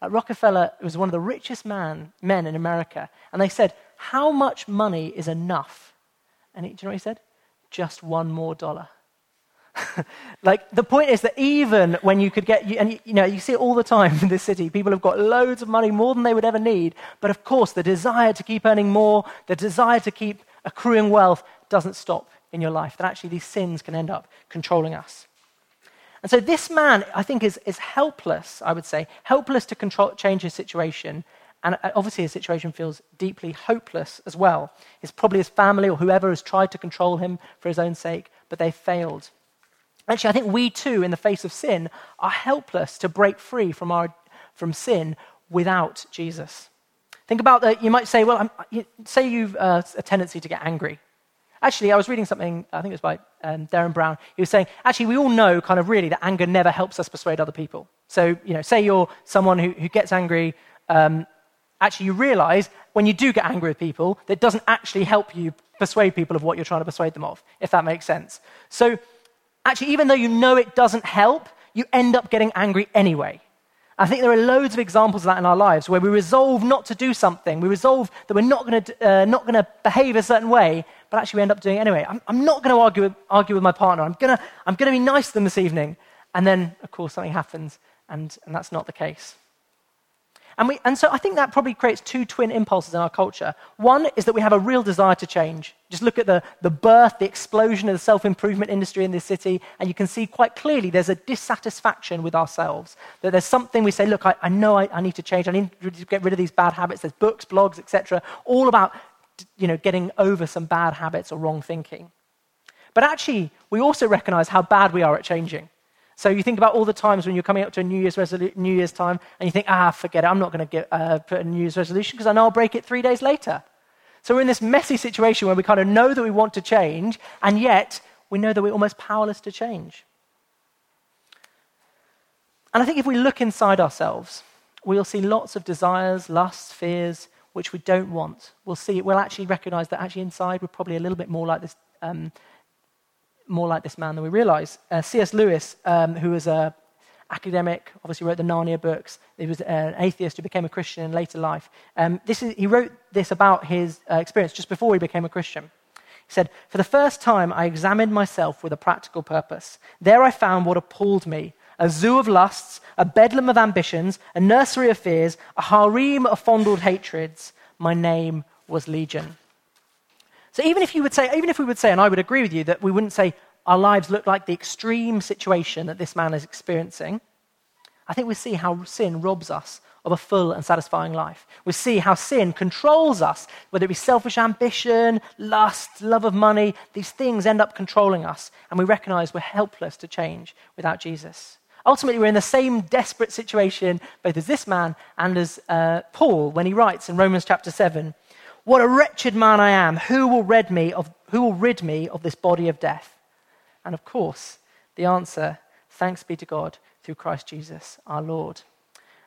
[0.02, 3.08] Uh, Rockefeller was one of the richest man, men in America.
[3.32, 5.94] And they said, How much money is enough?
[6.54, 7.20] And he, do you know what he said?
[7.70, 8.88] Just one more dollar.
[10.42, 13.24] like the point is that even when you could get you, and you, you, know
[13.24, 15.90] you see it all the time in this city people have got loads of money
[15.90, 19.22] more than they would ever need but of course the desire to keep earning more
[19.48, 23.82] the desire to keep accruing wealth doesn't stop in your life that actually these sins
[23.82, 25.26] can end up controlling us
[26.26, 30.10] and so this man, I think, is, is helpless, I would say, helpless to control,
[30.16, 31.22] change his situation.
[31.62, 34.72] And uh, obviously, his situation feels deeply hopeless as well.
[35.02, 38.32] It's probably his family or whoever has tried to control him for his own sake,
[38.48, 39.30] but they failed.
[40.08, 43.70] Actually, I think we too, in the face of sin, are helpless to break free
[43.70, 44.12] from, our,
[44.52, 45.14] from sin
[45.48, 46.70] without Jesus.
[47.28, 47.84] Think about that.
[47.84, 50.98] You might say, well, you, say you've uh, a tendency to get angry.
[51.62, 54.18] Actually, I was reading something, I think it was by um, Derren Brown.
[54.36, 57.08] He was saying, actually, we all know kind of really that anger never helps us
[57.08, 57.88] persuade other people.
[58.08, 60.54] So, you know, say you're someone who, who gets angry,
[60.88, 61.26] um,
[61.80, 65.54] actually, you realize when you do get angry with people, that doesn't actually help you
[65.78, 68.40] persuade people of what you're trying to persuade them of, if that makes sense.
[68.68, 68.98] So,
[69.64, 73.40] actually, even though you know it doesn't help, you end up getting angry anyway.
[73.98, 76.62] I think there are loads of examples of that in our lives where we resolve
[76.62, 77.60] not to do something.
[77.60, 80.84] We resolve that we're not going to, uh, not going to behave a certain way,
[81.08, 82.04] but actually we end up doing it anyway.
[82.06, 84.04] I'm, I'm not going to argue with, argue with my partner.
[84.04, 85.96] I'm going to I'm going to be nice to them this evening.
[86.34, 87.78] And then, of course, something happens,
[88.10, 89.36] and, and that's not the case.
[90.58, 93.54] And, we, and so I think that probably creates two twin impulses in our culture.
[93.76, 95.74] One is that we have a real desire to change.
[95.90, 99.24] Just look at the, the birth, the explosion of the self improvement industry in this
[99.24, 102.96] city, and you can see quite clearly there's a dissatisfaction with ourselves.
[103.20, 105.46] That there's something we say, look, I, I know I, I need to change.
[105.46, 107.02] I need to get rid of these bad habits.
[107.02, 108.92] There's books, blogs, etc., all about
[109.58, 112.10] you know, getting over some bad habits or wrong thinking.
[112.94, 115.68] But actually, we also recognize how bad we are at changing.
[116.16, 118.16] So you think about all the times when you're coming up to a New Year's,
[118.16, 121.18] resolu- New Year's time and you think, ah, forget it, I'm not going to uh,
[121.18, 123.62] put a New Year's resolution because I know I'll break it three days later.
[124.22, 126.60] So we're in this messy situation where we kind of know that we want to
[126.60, 130.04] change, and yet we know that we're almost powerless to change.
[132.74, 134.42] And I think if we look inside ourselves,
[134.84, 138.52] we'll see lots of desires, lusts, fears, which we don't want.
[138.64, 141.60] We'll see, we'll actually recognize that actually inside we're probably a little bit more like
[141.60, 142.32] this, um,
[143.46, 144.78] more like this man than we realize.
[144.90, 145.32] Uh, C.S.
[145.32, 146.74] Lewis, um, who was a
[147.30, 149.18] academic, obviously wrote the Narnia books.
[149.36, 151.68] He was an atheist who became a Christian in later life.
[151.96, 155.28] Um, this is, he wrote this about his uh, experience just before he became a
[155.28, 155.64] Christian.
[155.94, 159.78] He said, For the first time, I examined myself with a practical purpose.
[160.00, 164.40] There I found what appalled me a zoo of lusts, a bedlam of ambitions, a
[164.40, 167.52] nursery of fears, a harem of fondled hatreds.
[167.78, 169.36] My name was Legion.
[170.56, 172.40] So even if you would say, even if we would say, and I would agree
[172.40, 173.34] with you, that we wouldn't say,
[173.66, 177.20] our lives look like the extreme situation that this man is experiencing,
[178.08, 181.46] I think we see how sin robs us of a full and satisfying life.
[181.66, 186.74] We see how sin controls us, whether it be selfish ambition, lust, love of money,
[186.94, 191.58] these things end up controlling us, and we recognize we're helpless to change without Jesus.
[191.84, 196.50] Ultimately, we're in the same desperate situation, both as this man and as uh, Paul,
[196.50, 198.14] when he writes in Romans chapter 7
[198.66, 199.96] What a wretched man I am!
[199.96, 203.16] Who will rid me of, who will rid me of this body of death?
[203.84, 204.58] And of course,
[204.96, 208.62] the answer, thanks be to God through Christ Jesus our Lord.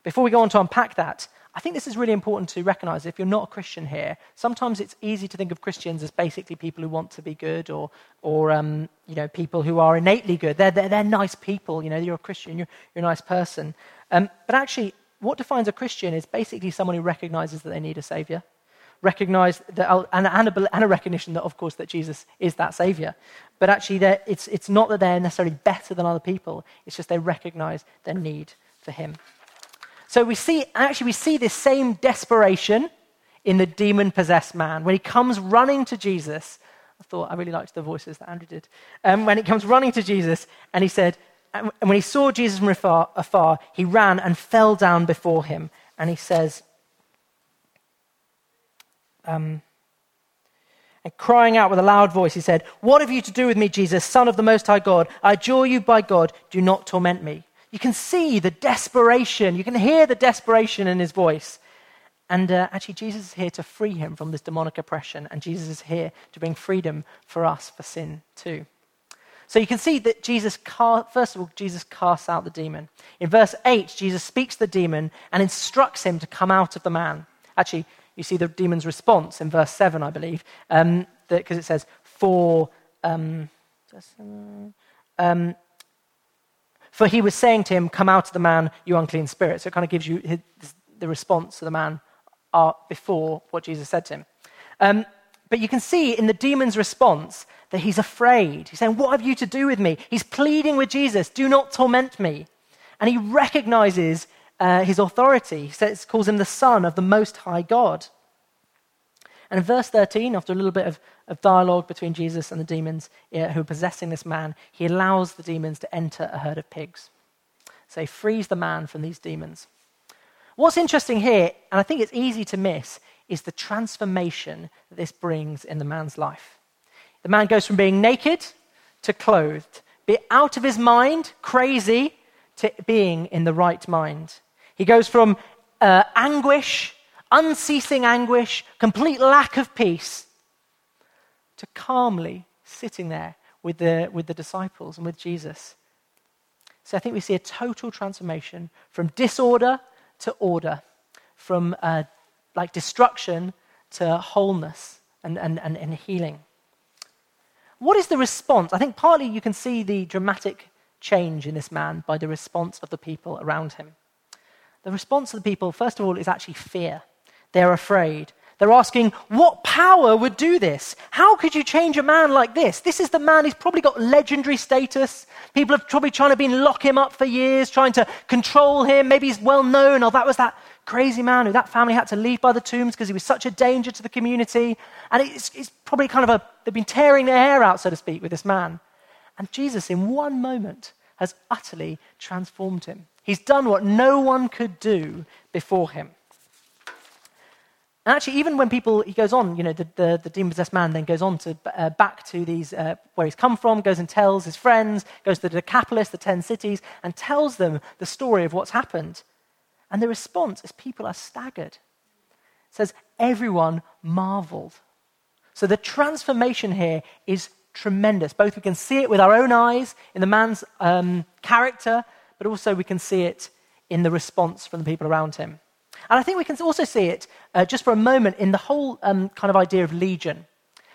[0.04, 3.06] Before we go on to unpack that, I think this is really important to recognize
[3.06, 6.58] if you're not a Christian here, sometimes it's easy to think of Christians as basically
[6.58, 10.36] people who want to be good or, or um, you know, people who are innately
[10.36, 10.58] good.
[10.58, 11.82] They're, they're, they're, nice people.
[11.82, 13.74] You know, you're a Christian, you're, you're a nice person.
[14.12, 17.98] Um, but actually, what defines a Christian is basically someone who recognizes that they need
[17.98, 18.44] a savior
[19.02, 23.16] recognize that, and, and, a, recognition that, of course, that Jesus is that Savior.
[23.58, 27.18] But actually, it's, it's not that they're necessarily better than other people, it's just they
[27.18, 29.16] recognize their need for Him.
[30.08, 32.90] So we see, actually, we see this same desperation
[33.46, 34.84] in the demon possessed man.
[34.84, 36.60] When he comes running to Jesus,
[37.00, 38.68] I thought I really liked the voices that Andrew did.
[39.04, 41.18] Um, when he comes running to Jesus, and he said,
[41.54, 45.70] and when he saw Jesus from afar, afar, he ran and fell down before him.
[45.98, 46.64] And he says,
[49.26, 49.62] um,
[51.04, 53.58] and crying out with a loud voice, he said, What have you to do with
[53.58, 55.08] me, Jesus, Son of the Most High God?
[55.24, 57.44] I adjure you by God, do not torment me.
[57.72, 61.60] You can see the desperation, you can hear the desperation in his voice.
[62.30, 65.68] And uh, actually, Jesus is here to free him from this demonic oppression, and Jesus
[65.68, 68.66] is here to bring freedom for us for sin too.
[69.48, 72.88] So you can see that Jesus, first of all, Jesus casts out the demon.
[73.20, 76.84] In verse 8, Jesus speaks to the demon and instructs him to come out of
[76.84, 77.26] the man.
[77.58, 77.86] Actually,
[78.20, 82.70] you see the demon's response in verse 7, I believe, because um, it says, For.
[83.04, 83.50] Um,
[85.18, 85.56] um,
[86.92, 89.62] for he was saying to him, Come out of the man, you unclean spirit.
[89.62, 90.40] So it kind of gives you his,
[90.98, 92.02] the response to the man
[92.54, 94.26] uh, before what Jesus said to him.
[94.80, 95.06] Um,
[95.50, 98.70] but you can see in the demon's response that he's afraid.
[98.70, 99.98] He's saying, What have you to do with me?
[100.10, 102.48] He's pleading with Jesus, Do not torment me.
[103.00, 104.28] And he recognizes
[104.60, 105.68] uh, his authority.
[105.68, 108.08] He says, calls him the Son of the Most High God.
[109.50, 112.66] And in verse 13, after a little bit of, of dialogue between Jesus and the
[112.66, 116.58] demons yeah, who are possessing this man, he allows the demons to enter a herd
[116.58, 117.10] of pigs.
[117.88, 119.68] So he frees the man from these demons.
[120.56, 125.12] What's interesting here, and I think it's easy to miss, is the transformation that this
[125.12, 126.60] brings in the man's life.
[127.24, 128.46] The man goes from being naked
[129.04, 132.16] to clothed, be out of his mind, crazy,
[132.58, 134.36] to being in the right mind.
[134.80, 135.36] He goes from
[135.82, 136.96] uh, anguish,
[137.34, 140.26] unceasing anguish, complete lack of peace,
[141.58, 145.76] to calmly sitting there with the, with the disciples and with Jesus.
[146.86, 149.82] So I think we see a total transformation from disorder
[150.20, 150.82] to order,
[151.36, 152.04] from uh,
[152.56, 153.52] like destruction
[153.92, 156.40] to wholeness and, and, and, and healing.
[157.80, 158.72] What is the response?
[158.72, 160.70] I think partly you can see the dramatic
[161.02, 163.96] change in this man by the response of the people around him.
[164.84, 167.04] The response of the people, first of all, is actually fear.
[167.52, 168.32] They're afraid.
[168.60, 170.98] They're asking, what power would do this?
[171.12, 172.82] How could you change a man like this?
[172.82, 175.28] This is the man, he's probably got legendary status.
[175.54, 179.08] People have probably trying to been lock him up for years, trying to control him.
[179.08, 180.04] Maybe he's well known.
[180.04, 182.96] Oh, that was that crazy man who that family had to leave by the tombs
[182.96, 184.78] because he was such a danger to the community.
[185.10, 187.96] And it's, it's probably kind of a, they've been tearing their hair out, so to
[187.96, 188.82] speak, with this man.
[189.38, 193.08] And Jesus, in one moment, has utterly transformed him.
[193.30, 196.10] He's done what no one could do before him.
[198.04, 200.74] And actually, even when people, he goes on, you know, the, the, the demon possessed
[200.74, 204.00] man then goes on to uh, back to these, uh, where he's come from, goes
[204.00, 208.06] and tells his friends, goes to the Decapolis, the ten cities, and tells them the
[208.08, 209.22] story of what's happened.
[209.92, 211.74] And the response is people are staggered.
[211.74, 214.74] It says, everyone marveled.
[215.54, 218.34] So the transformation here is tremendous.
[218.34, 222.04] Both we can see it with our own eyes in the man's um, character,
[222.40, 223.52] but also we can see it
[223.92, 225.60] in the response from the people around him.
[226.10, 228.58] And I think we can also see it uh, just for a moment in the
[228.58, 230.48] whole um, kind of idea of legion.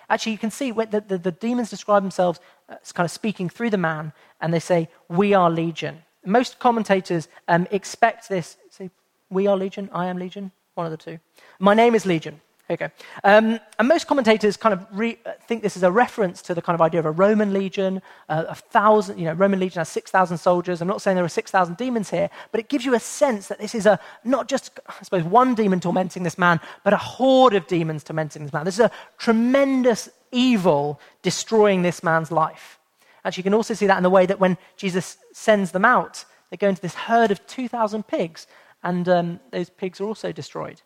[0.09, 3.71] Actually, you can see the, the, the demons describe themselves as kind of speaking through
[3.71, 6.03] the man, and they say, We are legion.
[6.25, 8.91] Most commentators um, expect this say,
[9.31, 11.19] We are legion, I am legion, one of the two.
[11.59, 12.41] My name is legion.
[12.71, 12.89] Okay.
[13.23, 16.75] Um, and most commentators kind of re- think this is a reference to the kind
[16.75, 18.01] of idea of a Roman legion,
[18.31, 20.81] uh, a thousand, you know, Roman legion has 6,000 soldiers.
[20.81, 23.59] I'm not saying there are 6,000 demons here, but it gives you a sense that
[23.59, 27.55] this is a, not just, I suppose, one demon tormenting this man, but a horde
[27.55, 28.65] of demons tormenting this man.
[28.65, 32.79] This is a tremendous evil destroying this man's life.
[33.27, 36.25] Actually, you can also see that in the way that when Jesus sends them out,
[36.49, 38.47] they go into this herd of 2,000 pigs,
[38.83, 40.81] and um, those pigs are also destroyed.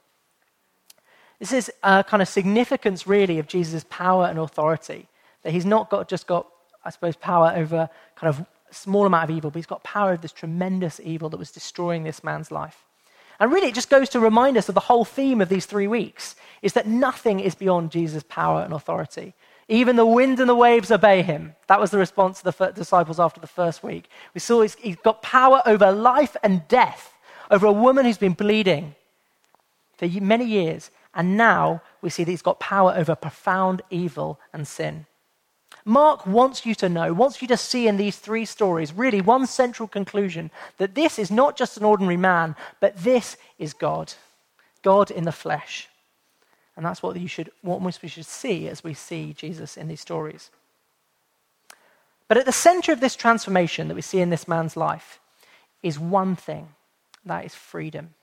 [1.38, 5.06] This is a kind of significance, really, of Jesus' power and authority.
[5.42, 6.46] That he's not got, just got,
[6.84, 10.10] I suppose, power over kind of a small amount of evil, but he's got power
[10.10, 12.84] over this tremendous evil that was destroying this man's life.
[13.40, 15.86] And really, it just goes to remind us of the whole theme of these three
[15.86, 19.32] weeks is that nothing is beyond Jesus' power and authority.
[19.68, 21.54] Even the wind and the waves obey him.
[21.68, 24.08] That was the response of the disciples after the first week.
[24.34, 27.14] We saw he's got power over life and death,
[27.50, 28.96] over a woman who's been bleeding
[29.98, 30.90] for many years.
[31.14, 35.06] And now we see that he's got power over profound evil and sin.
[35.84, 39.46] Mark wants you to know, wants you to see in these three stories, really one
[39.46, 44.12] central conclusion that this is not just an ordinary man, but this is God.
[44.82, 45.88] God in the flesh.
[46.76, 50.00] And that's what, you should, what we should see as we see Jesus in these
[50.00, 50.50] stories.
[52.28, 55.18] But at the center of this transformation that we see in this man's life
[55.82, 56.68] is one thing
[57.24, 58.14] that is freedom.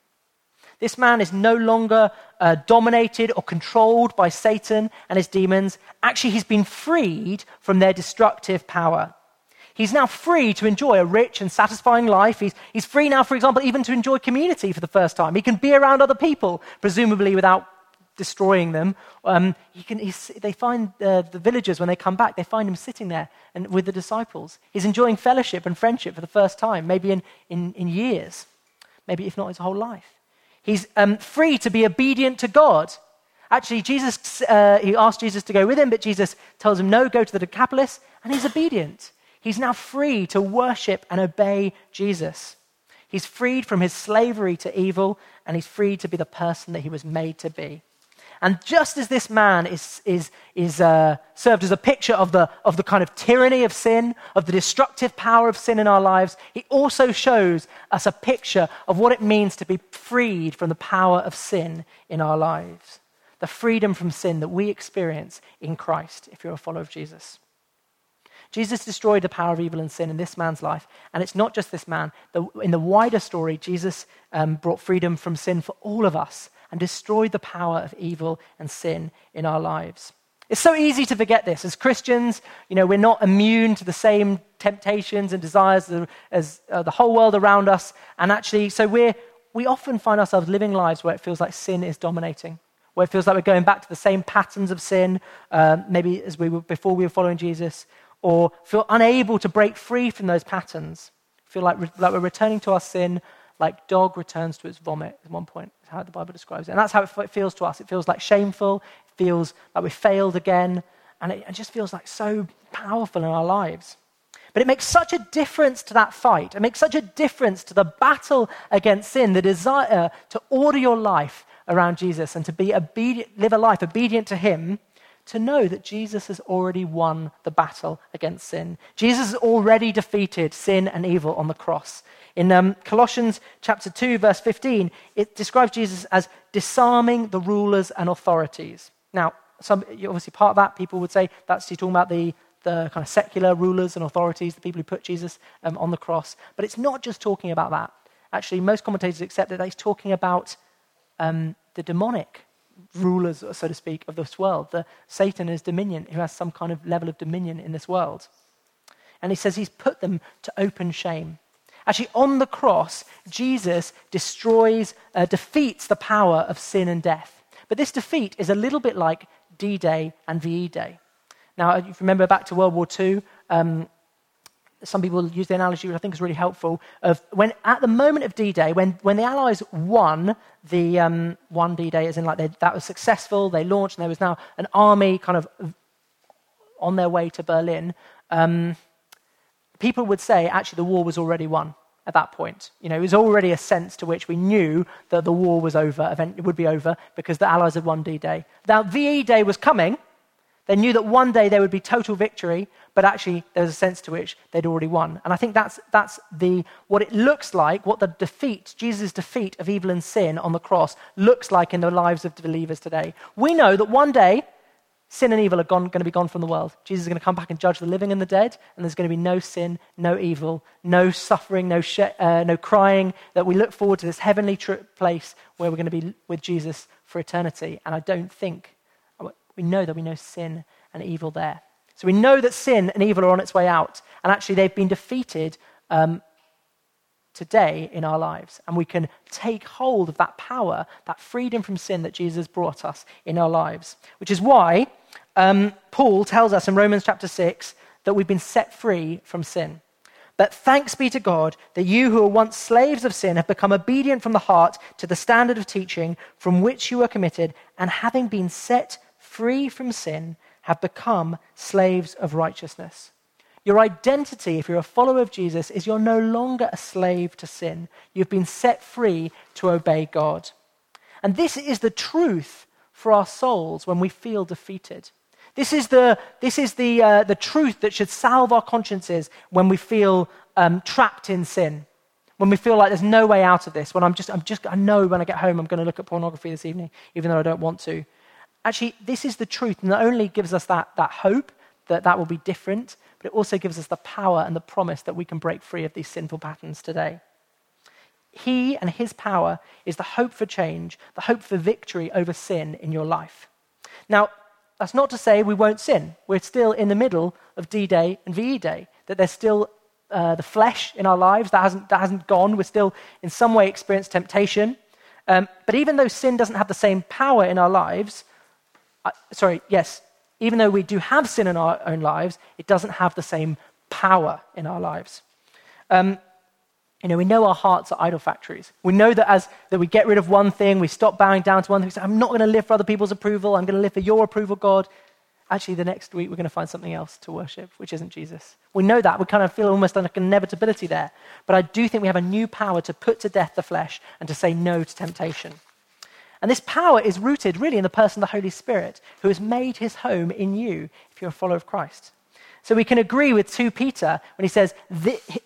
[0.80, 5.78] This man is no longer uh, dominated or controlled by Satan and his demons.
[6.04, 9.14] Actually, he's been freed from their destructive power.
[9.74, 12.40] He's now free to enjoy a rich and satisfying life.
[12.40, 15.36] He's, he's free now, for example, even to enjoy community for the first time.
[15.36, 17.68] He can be around other people, presumably without
[18.16, 18.96] destroying them.
[19.26, 19.98] Um, he can,
[20.42, 23.68] they find uh, the villagers, when they come back, they find him sitting there and,
[23.68, 24.60] with the disciples.
[24.72, 28.46] He's enjoying fellowship and friendship for the first time, maybe in, in, in years,
[29.08, 30.15] maybe if not his whole life.
[30.66, 32.92] He's um, free to be obedient to God.
[33.52, 37.08] Actually, Jesus, uh, he asked Jesus to go with him, but Jesus tells him, no,
[37.08, 39.12] go to the Decapolis, and he's obedient.
[39.40, 42.56] He's now free to worship and obey Jesus.
[43.08, 46.80] He's freed from his slavery to evil, and he's free to be the person that
[46.80, 47.84] he was made to be.
[48.46, 52.48] And just as this man is, is, is uh, served as a picture of the,
[52.64, 56.00] of the kind of tyranny of sin, of the destructive power of sin in our
[56.00, 60.70] lives, he also shows us a picture of what it means to be freed from
[60.70, 63.00] the power of sin in our lives.
[63.40, 67.40] The freedom from sin that we experience in Christ if you're a follower of Jesus.
[68.52, 70.88] Jesus destroyed the power of evil and sin in this man's life.
[71.16, 72.12] And it's not just this man.
[72.62, 76.80] in the wider story, Jesus um, brought freedom from sin for all of us and
[76.80, 80.14] destroy the power of evil and sin in our lives.
[80.50, 81.66] It's so easy to forget this.
[81.66, 85.92] As Christians, you know, we're not immune to the same temptations and desires
[86.32, 87.94] as uh, the whole world around us.
[88.20, 89.16] And actually, so we're,
[89.54, 92.60] we often find ourselves living lives where it feels like sin is dominating,
[92.94, 96.22] where it feels like we're going back to the same patterns of sin, uh, maybe
[96.22, 97.88] as we were before we were following Jesus,
[98.22, 101.12] or feel unable to break free from those patterns,
[101.46, 103.20] feel like, like we're returning to our sin
[103.60, 106.72] like dog returns to its vomit at one point, how the Bible describes it.
[106.72, 107.80] And that's how it feels to us.
[107.80, 110.84] It feels like shameful, it feels like we failed again,
[111.22, 113.98] and it, just feels like so powerful in our lives.
[114.54, 116.56] But it makes such a difference to that fight.
[116.56, 120.98] It makes such a difference to the battle against sin, the desire to order your
[120.98, 124.80] life around Jesus and to be obedient, live a life obedient to Him,
[125.26, 128.78] to know that Jesus has already won the battle against sin.
[128.96, 132.04] Jesus has already defeated sin and evil on the cross.
[132.36, 138.10] In um, Colossians chapter 2, verse 15, it describes Jesus as disarming the rulers and
[138.10, 138.92] authorities.
[139.14, 142.34] Now, some, obviously, part of that, people would say that's he's talking about the,
[142.64, 145.98] the kind of secular rulers and authorities, the people who put Jesus um, on the
[145.98, 146.36] cross.
[146.56, 147.92] But it's not just talking about that.
[148.34, 150.58] Actually, most commentators accept that he's talking about
[151.20, 152.46] um, the demonic
[152.94, 154.72] rulers, so to speak, of this world.
[154.72, 158.28] The Satan is dominion, who has some kind of level of dominion in this world.
[159.22, 161.40] And he says he's put them to open shame.
[161.88, 167.44] Actually, on the cross, Jesus destroys, uh, defeats the power of sin and death.
[167.68, 171.00] But this defeat is a little bit like D Day and VE Day.
[171.58, 173.88] Now, if you remember back to World War II, um,
[174.88, 177.88] some people use the analogy, which I think is really helpful, of when at the
[177.88, 180.36] moment of D-Day, when, when the Allies won
[180.70, 184.10] the um, won D-Day, as in like they, that was successful, they launched, and there
[184.10, 185.48] was now an army kind of
[186.80, 187.94] on their way to Berlin.
[188.30, 188.76] Um,
[189.80, 191.76] people would say actually the war was already won
[192.08, 192.72] at that point.
[192.82, 195.76] You know, it was already a sense to which we knew that the war was
[195.76, 198.46] over, event, it would be over because the Allies had won D-Day.
[198.68, 199.98] Now VE Day was coming.
[200.68, 203.76] They knew that one day there would be total victory, but actually there was a
[203.76, 205.22] sense to which they'd already won.
[205.24, 209.56] And I think that's, that's the, what it looks like, what the defeat, Jesus' defeat
[209.60, 213.14] of evil and sin on the cross looks like in the lives of believers today.
[213.36, 214.44] We know that one day
[215.08, 216.76] sin and evil are gone, going to be gone from the world.
[216.84, 218.96] Jesus is going to come back and judge the living and the dead, and there's
[218.96, 223.14] going to be no sin, no evil, no suffering, no, sh- uh, no crying.
[223.34, 226.42] That we look forward to this heavenly tr- place where we're going to be with
[226.42, 227.80] Jesus for eternity.
[227.86, 228.75] And I don't think
[229.56, 231.62] we know that we know sin and evil there.
[231.96, 234.76] So we know that sin and evil are on its way out, and actually they've
[234.76, 235.58] been defeated
[235.90, 236.22] um,
[237.34, 238.60] today in our lives.
[238.68, 242.84] And we can take hold of that power, that freedom from sin that Jesus brought
[242.84, 243.98] us in our lives.
[244.20, 244.88] Which is why
[245.36, 247.76] um, Paul tells us in Romans chapter 6
[248.06, 249.82] that we've been set free from sin.
[250.38, 253.72] But thanks be to God that you who were once slaves of sin have become
[253.72, 257.90] obedient from the heart to the standard of teaching from which you were committed, and
[257.90, 258.98] having been set
[259.36, 263.12] free from sin, have become slaves of righteousness.
[263.66, 267.48] Your identity, if you're a follower of Jesus, is you're no longer a slave to
[267.48, 267.90] sin.
[268.14, 270.52] You've been set free to obey God.
[271.22, 275.12] And this is the truth for our souls when we feel defeated.
[275.56, 279.68] This is the, this is the, uh, the truth that should salve our consciences when
[279.68, 281.86] we feel um, trapped in sin.
[282.38, 283.94] When we feel like there's no way out of this.
[283.94, 286.00] When I'm just, I'm just, I know when I get home I'm going to look
[286.00, 288.06] at pornography this evening, even though I don't want to.
[288.66, 289.84] Actually, this is the truth.
[289.84, 291.52] Not only gives us that, that hope
[291.88, 295.04] that that will be different, but it also gives us the power and the promise
[295.04, 297.20] that we can break free of these sinful patterns today.
[298.32, 302.74] He and his power is the hope for change, the hope for victory over sin
[302.76, 303.48] in your life.
[304.10, 304.30] Now,
[304.80, 306.16] that's not to say we won't sin.
[306.28, 309.70] We're still in the middle of D Day and VE Day, that there's still
[310.12, 312.58] uh, the flesh in our lives that hasn't, that hasn't gone.
[312.58, 314.76] We're still in some way experience temptation.
[315.28, 318.26] Um, but even though sin doesn't have the same power in our lives,
[319.06, 320.02] uh, sorry, yes,
[320.40, 323.58] even though we do have sin in our own lives, it doesn't have the same
[323.90, 325.22] power in our lives.
[325.90, 326.18] Um,
[327.04, 328.74] you know, we know our hearts are idol factories.
[328.82, 331.62] We know that as that we get rid of one thing, we stop bowing down
[331.62, 331.88] to one thing.
[331.88, 333.56] We say, I'm not going to live for other people's approval.
[333.56, 334.88] I'm going to live for your approval, God.
[335.52, 338.56] Actually, the next week we're going to find something else to worship, which isn't Jesus.
[338.74, 339.20] We know that.
[339.20, 341.12] We kind of feel almost like an inevitability there.
[341.46, 344.02] But I do think we have a new power to put to death the flesh
[344.20, 345.54] and to say no to temptation.
[346.42, 349.40] And this power is rooted really in the person of the Holy Spirit, who has
[349.40, 352.12] made his home in you if you're a follower of Christ.
[352.62, 354.74] So we can agree with 2 Peter when he says,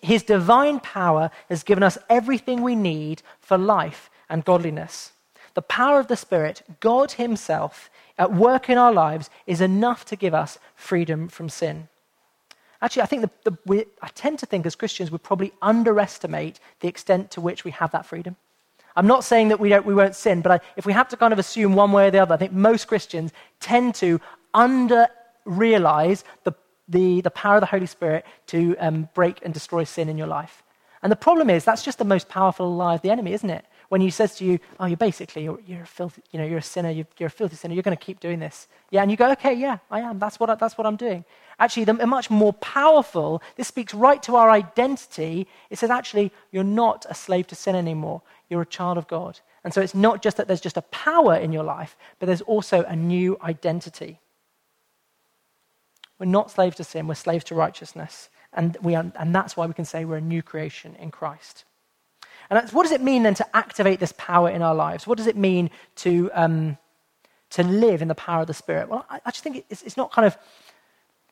[0.00, 5.12] His divine power has given us everything we need for life and godliness.
[5.54, 10.16] The power of the Spirit, God Himself, at work in our lives, is enough to
[10.16, 11.88] give us freedom from sin.
[12.82, 16.58] Actually, I think the, the, we, I tend to think as Christians we probably underestimate
[16.80, 18.36] the extent to which we have that freedom.
[18.96, 21.16] I'm not saying that we, don't, we won't sin, but I, if we have to
[21.16, 24.20] kind of assume one way or the other, I think most Christians tend to
[24.52, 25.08] under
[25.44, 26.52] realize the,
[26.88, 30.26] the, the power of the Holy Spirit to um, break and destroy sin in your
[30.26, 30.62] life.
[31.02, 33.64] And the problem is, that's just the most powerful lie of the enemy, isn't it?
[33.88, 36.58] When he says to you, oh, you're basically, you're, you're a filthy, you know, you're
[36.58, 38.68] a sinner, you're, you're a filthy sinner, you're going to keep doing this.
[38.90, 40.18] Yeah, and you go, okay, yeah, I am.
[40.18, 41.24] That's what, I, that's what I'm doing.
[41.58, 45.48] Actually, the, much more powerful, this speaks right to our identity.
[45.70, 48.22] It says, actually, you're not a slave to sin anymore.
[48.50, 49.40] You're a child of God.
[49.64, 52.42] And so it's not just that there's just a power in your life, but there's
[52.42, 54.18] also a new identity.
[56.18, 58.28] We're not slaves to sin, we're slaves to righteousness.
[58.52, 61.64] And, we are, and that's why we can say we're a new creation in Christ.
[62.50, 65.06] And what does it mean then to activate this power in our lives?
[65.06, 66.76] What does it mean to, um,
[67.50, 68.88] to live in the power of the Spirit?
[68.88, 70.36] Well, I, I just think it's, it's not kind of,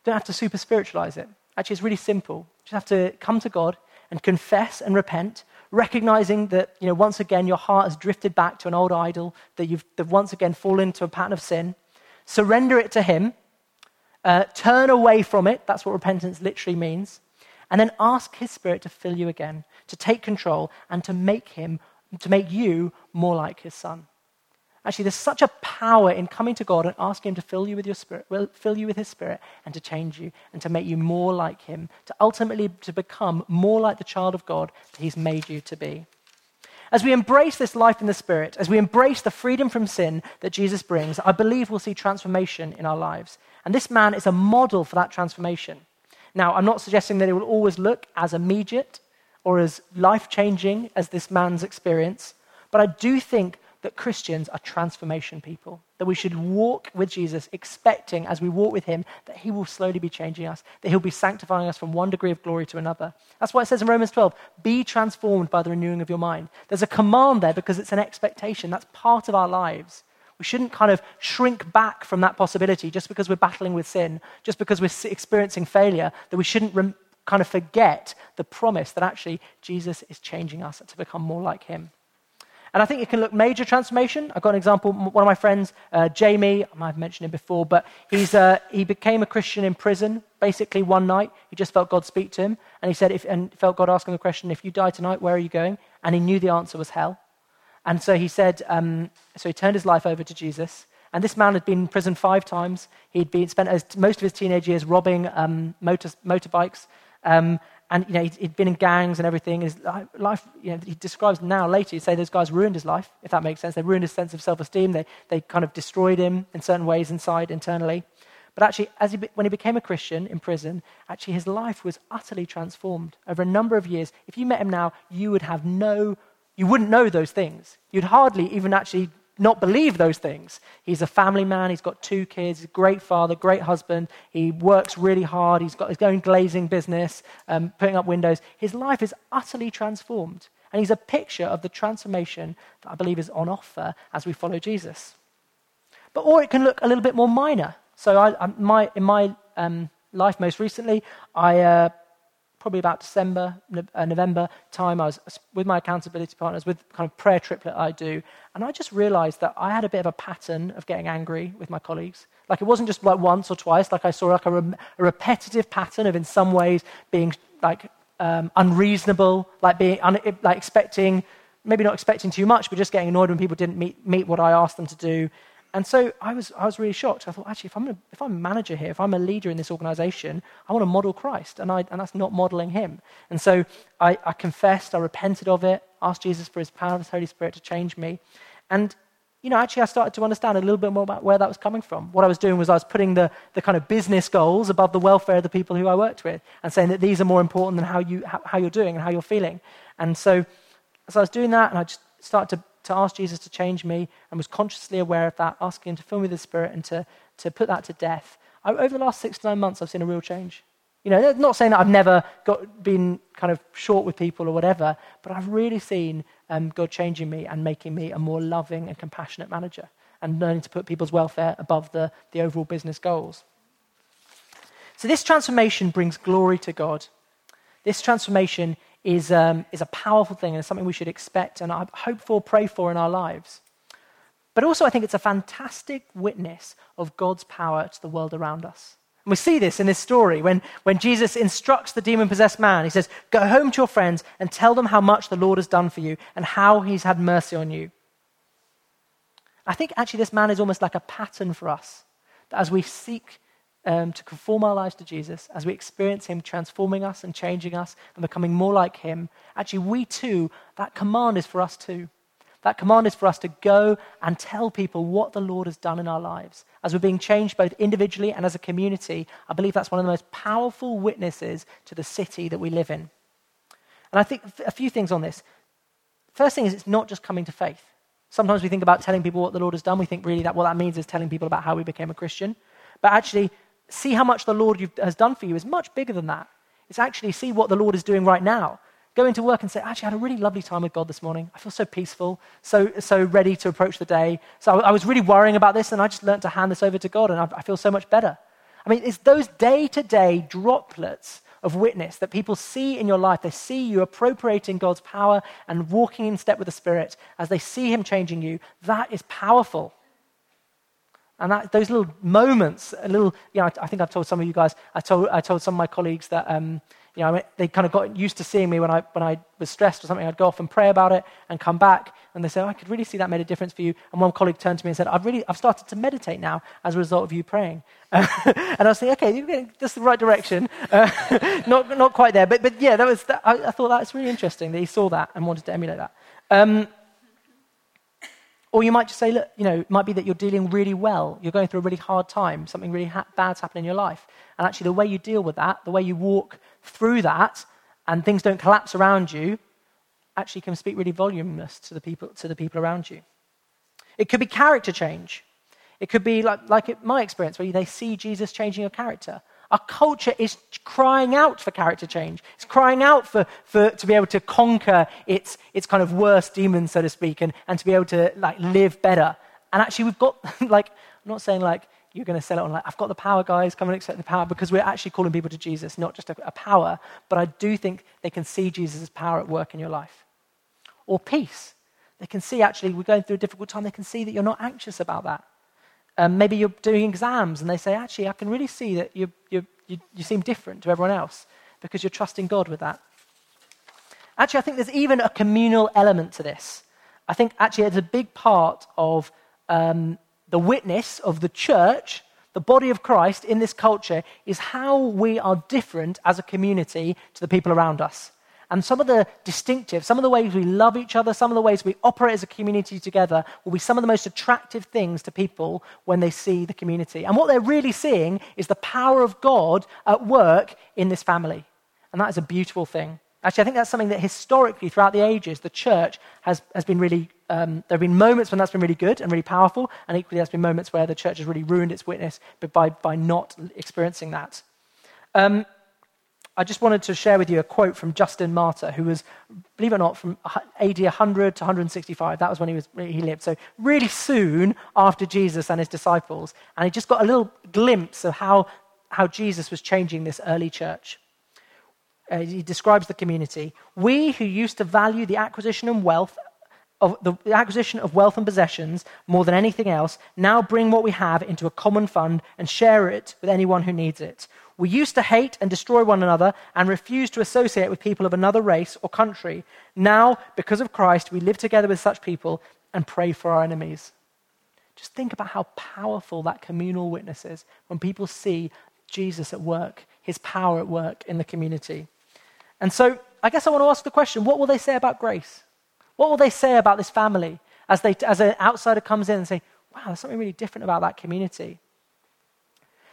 [0.04, 1.28] don't have to super spiritualize it.
[1.56, 2.46] Actually, it's really simple.
[2.60, 3.76] You just have to come to God
[4.12, 8.58] and confess and repent, recognizing that, you know, once again, your heart has drifted back
[8.58, 11.74] to an old idol, that you've once again fallen into a pattern of sin.
[12.24, 13.34] Surrender it to Him.
[14.24, 15.66] Uh, turn away from it.
[15.66, 17.20] That's what repentance literally means.
[17.70, 21.50] And then ask His Spirit to fill you again, to take control, and to make
[21.50, 21.78] Him,
[22.18, 24.07] to make you more like His Son.
[24.88, 27.76] Actually, there's such a power in coming to God and asking Him to fill you
[27.76, 28.24] with your spirit,
[28.54, 31.60] fill you with His Spirit, and to change you and to make you more like
[31.60, 35.60] Him, to ultimately to become more like the child of God that He's made you
[35.60, 36.06] to be.
[36.90, 40.22] As we embrace this life in the Spirit, as we embrace the freedom from sin
[40.40, 43.36] that Jesus brings, I believe we'll see transformation in our lives.
[43.66, 45.80] And this man is a model for that transformation.
[46.34, 49.00] Now, I'm not suggesting that it will always look as immediate
[49.44, 52.32] or as life changing as this man's experience,
[52.70, 53.58] but I do think
[53.88, 58.70] that Christians are transformation people, that we should walk with Jesus, expecting as we walk
[58.70, 61.94] with him that he will slowly be changing us, that he'll be sanctifying us from
[61.94, 63.14] one degree of glory to another.
[63.40, 66.50] That's why it says in Romans 12, be transformed by the renewing of your mind.
[66.68, 68.68] There's a command there because it's an expectation.
[68.68, 70.04] That's part of our lives.
[70.38, 74.20] We shouldn't kind of shrink back from that possibility just because we're battling with sin,
[74.42, 79.02] just because we're experiencing failure, that we shouldn't rem- kind of forget the promise that
[79.02, 81.90] actually Jesus is changing us to become more like him.
[82.74, 84.32] And I think it can look major transformation.
[84.34, 84.92] I've got an example.
[84.92, 88.58] One of my friends, uh, Jamie, I might have mentioned him before, but he's, uh,
[88.70, 91.30] he became a Christian in prison basically one night.
[91.50, 92.58] He just felt God speak to him.
[92.82, 95.34] And he said, if, and felt God asking the question, if you die tonight, where
[95.34, 95.78] are you going?
[96.04, 97.18] And he knew the answer was hell.
[97.84, 100.86] And so he said, um, so he turned his life over to Jesus.
[101.12, 102.88] And this man had been in prison five times.
[103.10, 106.86] He'd been, spent most of his teenage years robbing um, motor, motorbikes.
[107.24, 107.58] Um,
[107.90, 109.62] and you know, he'd, he'd, been in gangs and everything.
[109.62, 109.78] His
[110.18, 113.30] life, you know, he describes now later, he'd say those guys ruined his life, if
[113.30, 113.74] that makes sense.
[113.74, 114.92] They ruined his sense of self esteem.
[114.92, 118.04] They, they kind of destroyed him in certain ways inside, internally.
[118.54, 121.98] But actually, as he, when he became a Christian in prison, actually his life was
[122.10, 124.12] utterly transformed over a number of years.
[124.26, 126.18] If you met him now, you would have no,
[126.56, 127.78] you wouldn't know those things.
[127.92, 130.60] You'd hardly even actually not believe those things.
[130.82, 131.70] He's a family man.
[131.70, 132.60] He's got two kids.
[132.60, 134.08] He's a great father, great husband.
[134.30, 135.62] He works really hard.
[135.62, 138.40] He's got his own glazing business, um, putting up windows.
[138.56, 140.48] His life is utterly transformed.
[140.72, 144.32] And he's a picture of the transformation that I believe is on offer as we
[144.32, 145.14] follow Jesus.
[146.12, 147.74] But, or it can look a little bit more minor.
[147.96, 151.02] So, I, I, my, in my um, life most recently,
[151.34, 151.88] I uh,
[152.58, 153.56] probably about December,
[153.94, 155.20] uh, November time, I was
[155.54, 158.22] with my accountability partners, with kind of prayer triplet I do,
[158.54, 161.54] and I just realized that I had a bit of a pattern of getting angry
[161.58, 162.26] with my colleagues.
[162.48, 165.02] Like it wasn't just like once or twice, like I saw like a, re- a
[165.02, 167.32] repetitive pattern of in some ways being
[167.62, 167.90] like
[168.20, 171.22] um, unreasonable, like being un- like expecting,
[171.64, 174.40] maybe not expecting too much, but just getting annoyed when people didn't meet, meet what
[174.40, 175.30] I asked them to do.
[175.74, 177.28] And so I was, I was really shocked.
[177.28, 179.50] I thought, actually, if I'm, a, if I'm a manager here, if I'm a leader
[179.50, 183.00] in this organization, I want to model Christ, and, I, and that's not modeling him.
[183.28, 183.64] And so
[184.00, 187.26] I, I confessed, I repented of it, asked Jesus for his power of his Holy
[187.26, 188.18] Spirit to change me.
[188.70, 188.96] And,
[189.42, 191.58] you know, actually, I started to understand a little bit more about where that was
[191.58, 192.12] coming from.
[192.12, 194.92] What I was doing was I was putting the, the kind of business goals above
[194.92, 197.40] the welfare of the people who I worked with and saying that these are more
[197.40, 199.60] important than how, you, how, how you're doing and how you're feeling.
[199.98, 200.46] And so
[201.08, 203.84] as I was doing that, and I just started to to ask Jesus to change
[203.84, 206.72] me and was consciously aware of that, asking him to fill me with the Spirit
[206.72, 207.06] and to,
[207.38, 208.36] to put that to death.
[208.64, 210.64] I, over the last six to nine months, I've seen a real change.
[211.04, 214.52] You know, not saying that I've never got, been kind of short with people or
[214.52, 218.88] whatever, but I've really seen um, God changing me and making me a more loving
[218.88, 219.88] and compassionate manager
[220.20, 223.44] and learning to put people's welfare above the, the overall business goals.
[224.96, 227.06] So, this transformation brings glory to God.
[227.84, 232.20] This transformation is, um, is a powerful thing and something we should expect and hope
[232.20, 233.60] for, pray for in our lives.
[234.54, 238.64] But also, I think it's a fantastic witness of God's power to the world around
[238.64, 238.96] us.
[239.24, 242.84] And we see this in this story when, when Jesus instructs the demon possessed man.
[242.84, 245.66] He says, Go home to your friends and tell them how much the Lord has
[245.66, 247.90] done for you and how he's had mercy on you.
[249.66, 252.04] I think actually this man is almost like a pattern for us.
[252.48, 253.38] That as we seek
[253.88, 257.74] um, to conform our lives to Jesus, as we experience Him transforming us and changing
[257.74, 262.10] us and becoming more like Him, actually, we too, that command is for us too.
[262.62, 265.98] That command is for us to go and tell people what the Lord has done
[265.98, 266.66] in our lives.
[266.84, 270.04] As we're being changed both individually and as a community, I believe that's one of
[270.04, 273.08] the most powerful witnesses to the city that we live in.
[274.12, 275.42] And I think a few things on this.
[276.34, 277.82] First thing is, it's not just coming to faith.
[278.28, 279.96] Sometimes we think about telling people what the Lord has done.
[279.98, 282.14] We think really that what that means is telling people about how we became a
[282.14, 282.54] Christian.
[283.00, 283.50] But actually,
[283.88, 286.48] see how much the Lord has done for you is much bigger than that.
[286.88, 288.80] It's actually see what the Lord is doing right now.
[289.14, 291.22] Go into work and say, actually, I had a really lovely time with God this
[291.22, 291.50] morning.
[291.54, 294.40] I feel so peaceful, so, so ready to approach the day.
[294.60, 296.82] So I, I was really worrying about this, and I just learned to hand this
[296.82, 298.38] over to God, and I, I feel so much better.
[298.86, 303.18] I mean, it's those day to day droplets of witness that people see in your
[303.18, 303.42] life.
[303.42, 307.58] They see you appropriating God's power and walking in step with the Spirit as they
[307.58, 308.60] see Him changing you.
[308.82, 309.92] That is powerful.
[311.40, 314.40] And that, those little moments, a little, you know, I, I, think I've told some
[314.40, 316.80] of you guys, I told, I told some of my colleagues that, um,
[317.18, 319.70] you know, they kind of got used to seeing me when I, when I was
[319.70, 320.24] stressed or something.
[320.24, 322.14] I'd go off and pray about it and come back.
[322.34, 323.92] And they said, oh, I could really see that made a difference for you.
[324.12, 326.62] And one colleague turned to me and said, I've really, I've started to meditate now
[326.84, 327.82] as a result of you praying.
[328.12, 330.68] and I was thinking, okay, you're getting just the right direction.
[330.90, 331.10] Uh,
[331.66, 332.46] not, not quite there.
[332.46, 334.86] But, but yeah, that was, that, I, I, thought that was really interesting that he
[334.86, 336.14] saw that and wanted to emulate that.
[336.50, 336.88] Um,
[338.72, 340.94] or you might just say, look, you know, it might be that you're dealing really
[340.94, 341.38] well.
[341.42, 342.66] You're going through a really hard time.
[342.66, 344.26] Something really ha- bad's happened in your life.
[344.58, 347.64] And actually, the way you deal with that, the way you walk through that,
[348.06, 349.58] and things don't collapse around you,
[350.36, 353.22] actually can speak really voluminous to the people, to the people around you.
[354.18, 355.44] It could be character change.
[356.00, 359.42] It could be like, like my experience, where they see Jesus changing your character.
[359.70, 362.42] Our culture is crying out for character change.
[362.54, 366.54] It's crying out for, for to be able to conquer its, its kind of worst
[366.54, 369.36] demons, so to speak, and, and to be able to like live better.
[369.72, 372.72] And actually, we've got like I'm not saying like you're going to sell it on
[372.72, 375.32] like I've got the power, guys, come and accept the power, because we're actually calling
[375.32, 376.98] people to Jesus, not just a, a power.
[377.28, 380.24] But I do think they can see Jesus' power at work in your life,
[381.06, 381.74] or peace.
[382.20, 383.84] They can see actually we're going through a difficult time.
[383.84, 385.44] They can see that you're not anxious about that.
[386.18, 389.30] Um, maybe you're doing exams and they say, actually, I can really see that you,
[389.50, 391.46] you, you, you seem different to everyone else
[391.80, 393.00] because you're trusting God with that.
[394.36, 396.82] Actually, I think there's even a communal element to this.
[397.28, 399.30] I think actually it's a big part of
[399.68, 404.98] um, the witness of the church, the body of Christ in this culture, is how
[404.98, 408.32] we are different as a community to the people around us.
[408.70, 411.54] And some of the distinctive, some of the ways we love each other, some of
[411.54, 414.84] the ways we operate as a community together will be some of the most attractive
[414.84, 417.24] things to people when they see the community.
[417.24, 421.64] And what they're really seeing is the power of God at work in this family.
[422.12, 423.20] And that is a beautiful thing.
[423.42, 426.98] Actually, I think that's something that historically, throughout the ages, the church has, has been
[426.98, 430.18] really, um, there have been moments when that's been really good and really powerful, and
[430.18, 432.40] equally, there's been moments where the church has really ruined its witness
[432.72, 434.62] by, by not experiencing that.
[435.34, 435.66] Um,
[436.58, 439.22] I just wanted to share with you a quote from Justin Martyr, who was,
[439.76, 440.36] believe it or not, from
[440.80, 442.40] AD 100 to 165.
[442.40, 443.42] That was when he, was, he lived.
[443.42, 446.54] So, really soon after Jesus and his disciples.
[446.76, 448.66] And he just got a little glimpse of how,
[449.08, 451.20] how Jesus was changing this early church.
[452.28, 453.72] Uh, he describes the community.
[453.94, 456.36] We who used to value the acquisition and wealth
[457.00, 461.12] of the acquisition of wealth and possessions more than anything else now bring what we
[461.12, 464.48] have into a common fund and share it with anyone who needs it.
[464.78, 468.32] We used to hate and destroy one another and refuse to associate with people of
[468.32, 469.64] another race or country.
[469.96, 472.62] Now, because of Christ, we live together with such people
[472.94, 474.12] and pray for our enemies.
[474.94, 478.70] Just think about how powerful that communal witness is when people see
[479.08, 482.06] Jesus at work, his power at work in the community.
[482.80, 485.18] And so, I guess I want to ask the question what will they say about
[485.18, 485.64] grace?
[486.16, 487.58] What will they say about this family
[487.88, 489.62] as, they, as an outsider comes in and say,
[489.94, 491.78] wow, there's something really different about that community?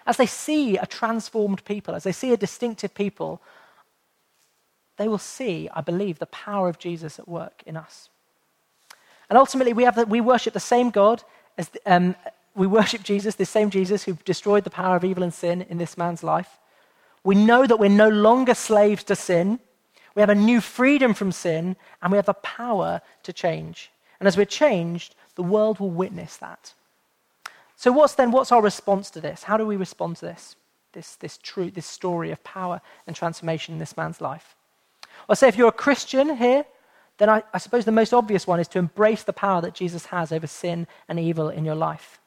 [0.06, 3.42] As they see a transformed people, as they see a distinctive people,
[4.98, 8.10] they will see, I believe, the power of Jesus at work in us.
[9.30, 11.24] And ultimately, we, have the, we worship the same God
[11.58, 12.16] as the, um,
[12.56, 15.78] we worship Jesus, the same Jesus who destroyed the power of evil and sin in
[15.78, 16.60] this man's life.
[17.24, 19.60] We know that we're no longer slaves to sin.
[20.14, 23.92] We have a new freedom from sin, and we have the power to change.
[24.20, 26.74] And as we're changed, the world will witness that.
[27.76, 29.44] So, what's then, what's our response to this?
[29.44, 30.56] How do we respond to this?
[30.94, 34.56] This, this truth, this story of power and transformation in this man's life?
[35.28, 36.66] Well, say if you're a Christian here,
[37.18, 40.08] then I, I suppose the most obvious one is to embrace the power that Jesus
[40.08, 42.20] has over sin and evil in your life.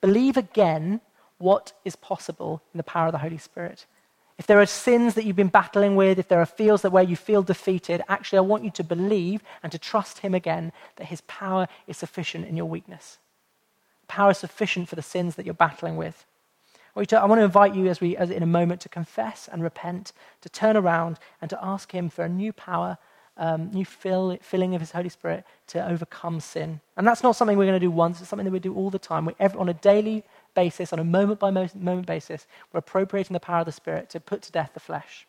[0.00, 1.00] Believe again
[1.38, 3.86] what is possible in the power of the Holy Spirit.
[4.38, 7.02] If there are sins that you've been battling with, if there are fields that where
[7.02, 11.08] you feel defeated, actually I want you to believe and to trust him again that
[11.08, 13.18] his power is sufficient in your weakness
[14.10, 16.26] power sufficient for the sins that you're battling with.
[16.96, 20.12] I want to invite you as we, as in a moment, to confess and repent,
[20.40, 22.98] to turn around and to ask Him for a new power,
[23.36, 26.80] um, new fill, filling of His Holy Spirit to overcome sin.
[26.96, 28.90] And that's not something we're going to do once, it's something that we do all
[28.90, 29.24] the time.
[29.26, 33.40] We, every, on a daily basis, on a moment by moment basis, we're appropriating the
[33.40, 35.28] power of the Spirit to put to death the flesh.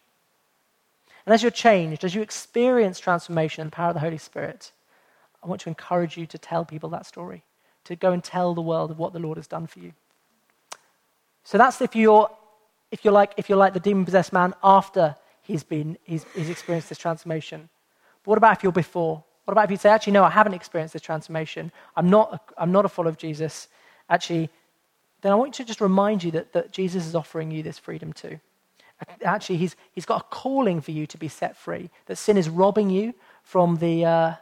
[1.28, 4.72] And as you're changed, as you experience transformation and the power of the Holy Spirit,
[5.44, 7.44] I want to encourage you to tell people that story
[7.86, 9.94] to go and tell the world of what the Lord has done for you.
[11.44, 12.30] So that's if you're,
[12.92, 16.50] if you're, like, if you're like the demon possessed man after he's, been, he's, he's
[16.50, 17.70] experienced this transformation.
[18.24, 19.24] But what about if you're before?
[19.46, 21.72] What about if you say, actually, no, I haven't experienced this transformation.
[21.96, 23.68] I'm not a, I'm not a follower of Jesus.
[24.10, 24.50] Actually,
[25.22, 28.14] then I want to just remind you that, that Jesus is offering you this freedom
[28.14, 28.40] too.
[29.24, 32.50] Actually, he's, he's got a calling for you to be set free, that sin is
[32.50, 34.34] robbing you from the, uh,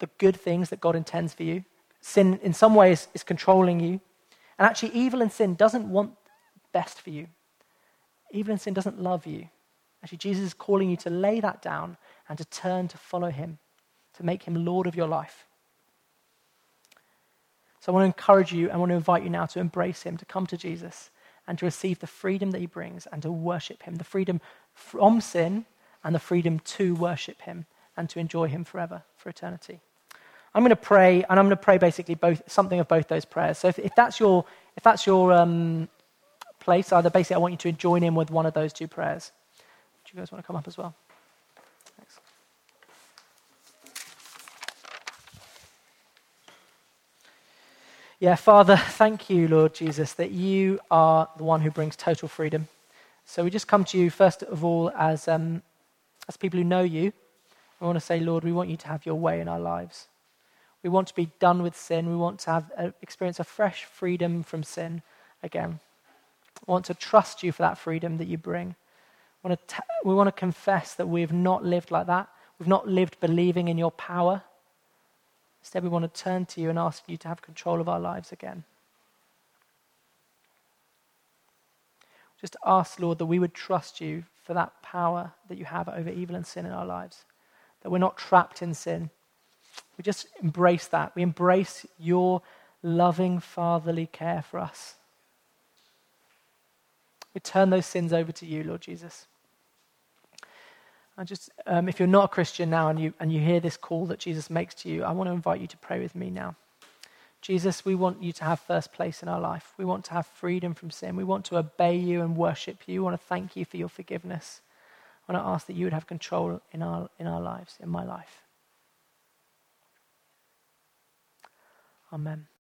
[0.00, 1.64] the good things that God intends for you.
[2.06, 3.98] Sin, in some ways, is controlling you.
[4.58, 6.12] And actually, evil and sin doesn't want
[6.70, 7.28] best for you.
[8.30, 9.48] Evil and sin doesn't love you.
[10.02, 11.96] Actually, Jesus is calling you to lay that down
[12.28, 13.58] and to turn to follow him,
[14.18, 15.46] to make him Lord of your life.
[17.80, 20.18] So I want to encourage you, and want to invite you now to embrace him,
[20.18, 21.08] to come to Jesus,
[21.46, 24.40] and to receive the freedom that he brings and to worship him the freedom
[24.72, 25.66] from sin
[26.02, 29.80] and the freedom to worship him and to enjoy Him forever, for eternity.
[30.54, 33.24] I'm going to pray, and I'm going to pray basically both, something of both those
[33.24, 33.58] prayers.
[33.58, 34.44] So if, if that's your,
[34.76, 35.88] if that's your um,
[36.60, 39.32] place, either basically I want you to join in with one of those two prayers.
[40.04, 40.94] Do you guys want to come up as well?
[41.96, 42.20] Thanks.
[48.20, 52.68] Yeah, Father, thank you, Lord Jesus, that you are the one who brings total freedom.
[53.26, 55.62] So we just come to you, first of all, as, um,
[56.28, 57.12] as people who know you.
[57.80, 60.06] We want to say, Lord, we want you to have your way in our lives.
[60.84, 62.10] We want to be done with sin.
[62.10, 65.00] We want to have uh, experience a fresh freedom from sin
[65.42, 65.80] again.
[66.66, 68.76] We want to trust you for that freedom that you bring.
[69.42, 72.28] We want to, t- we want to confess that we have not lived like that.
[72.58, 74.42] We've not lived believing in your power.
[75.62, 77.98] Instead, we want to turn to you and ask you to have control of our
[77.98, 78.64] lives again.
[82.42, 86.10] Just ask, Lord, that we would trust you for that power that you have over
[86.10, 87.24] evil and sin in our lives,
[87.80, 89.08] that we're not trapped in sin.
[89.96, 91.14] We just embrace that.
[91.14, 92.42] We embrace your
[92.82, 94.94] loving fatherly care for us.
[97.32, 99.26] We turn those sins over to you, Lord Jesus.
[101.16, 103.76] I just, um, if you're not a Christian now and you, and you hear this
[103.76, 106.30] call that Jesus makes to you, I want to invite you to pray with me
[106.30, 106.56] now.
[107.40, 109.74] Jesus, we want you to have first place in our life.
[109.76, 111.14] We want to have freedom from sin.
[111.14, 113.00] We want to obey you and worship you.
[113.00, 114.60] We want to thank you for your forgiveness.
[115.28, 117.90] I want to ask that you would have control in our, in our lives, in
[117.90, 118.43] my life.
[122.14, 122.48] Amen.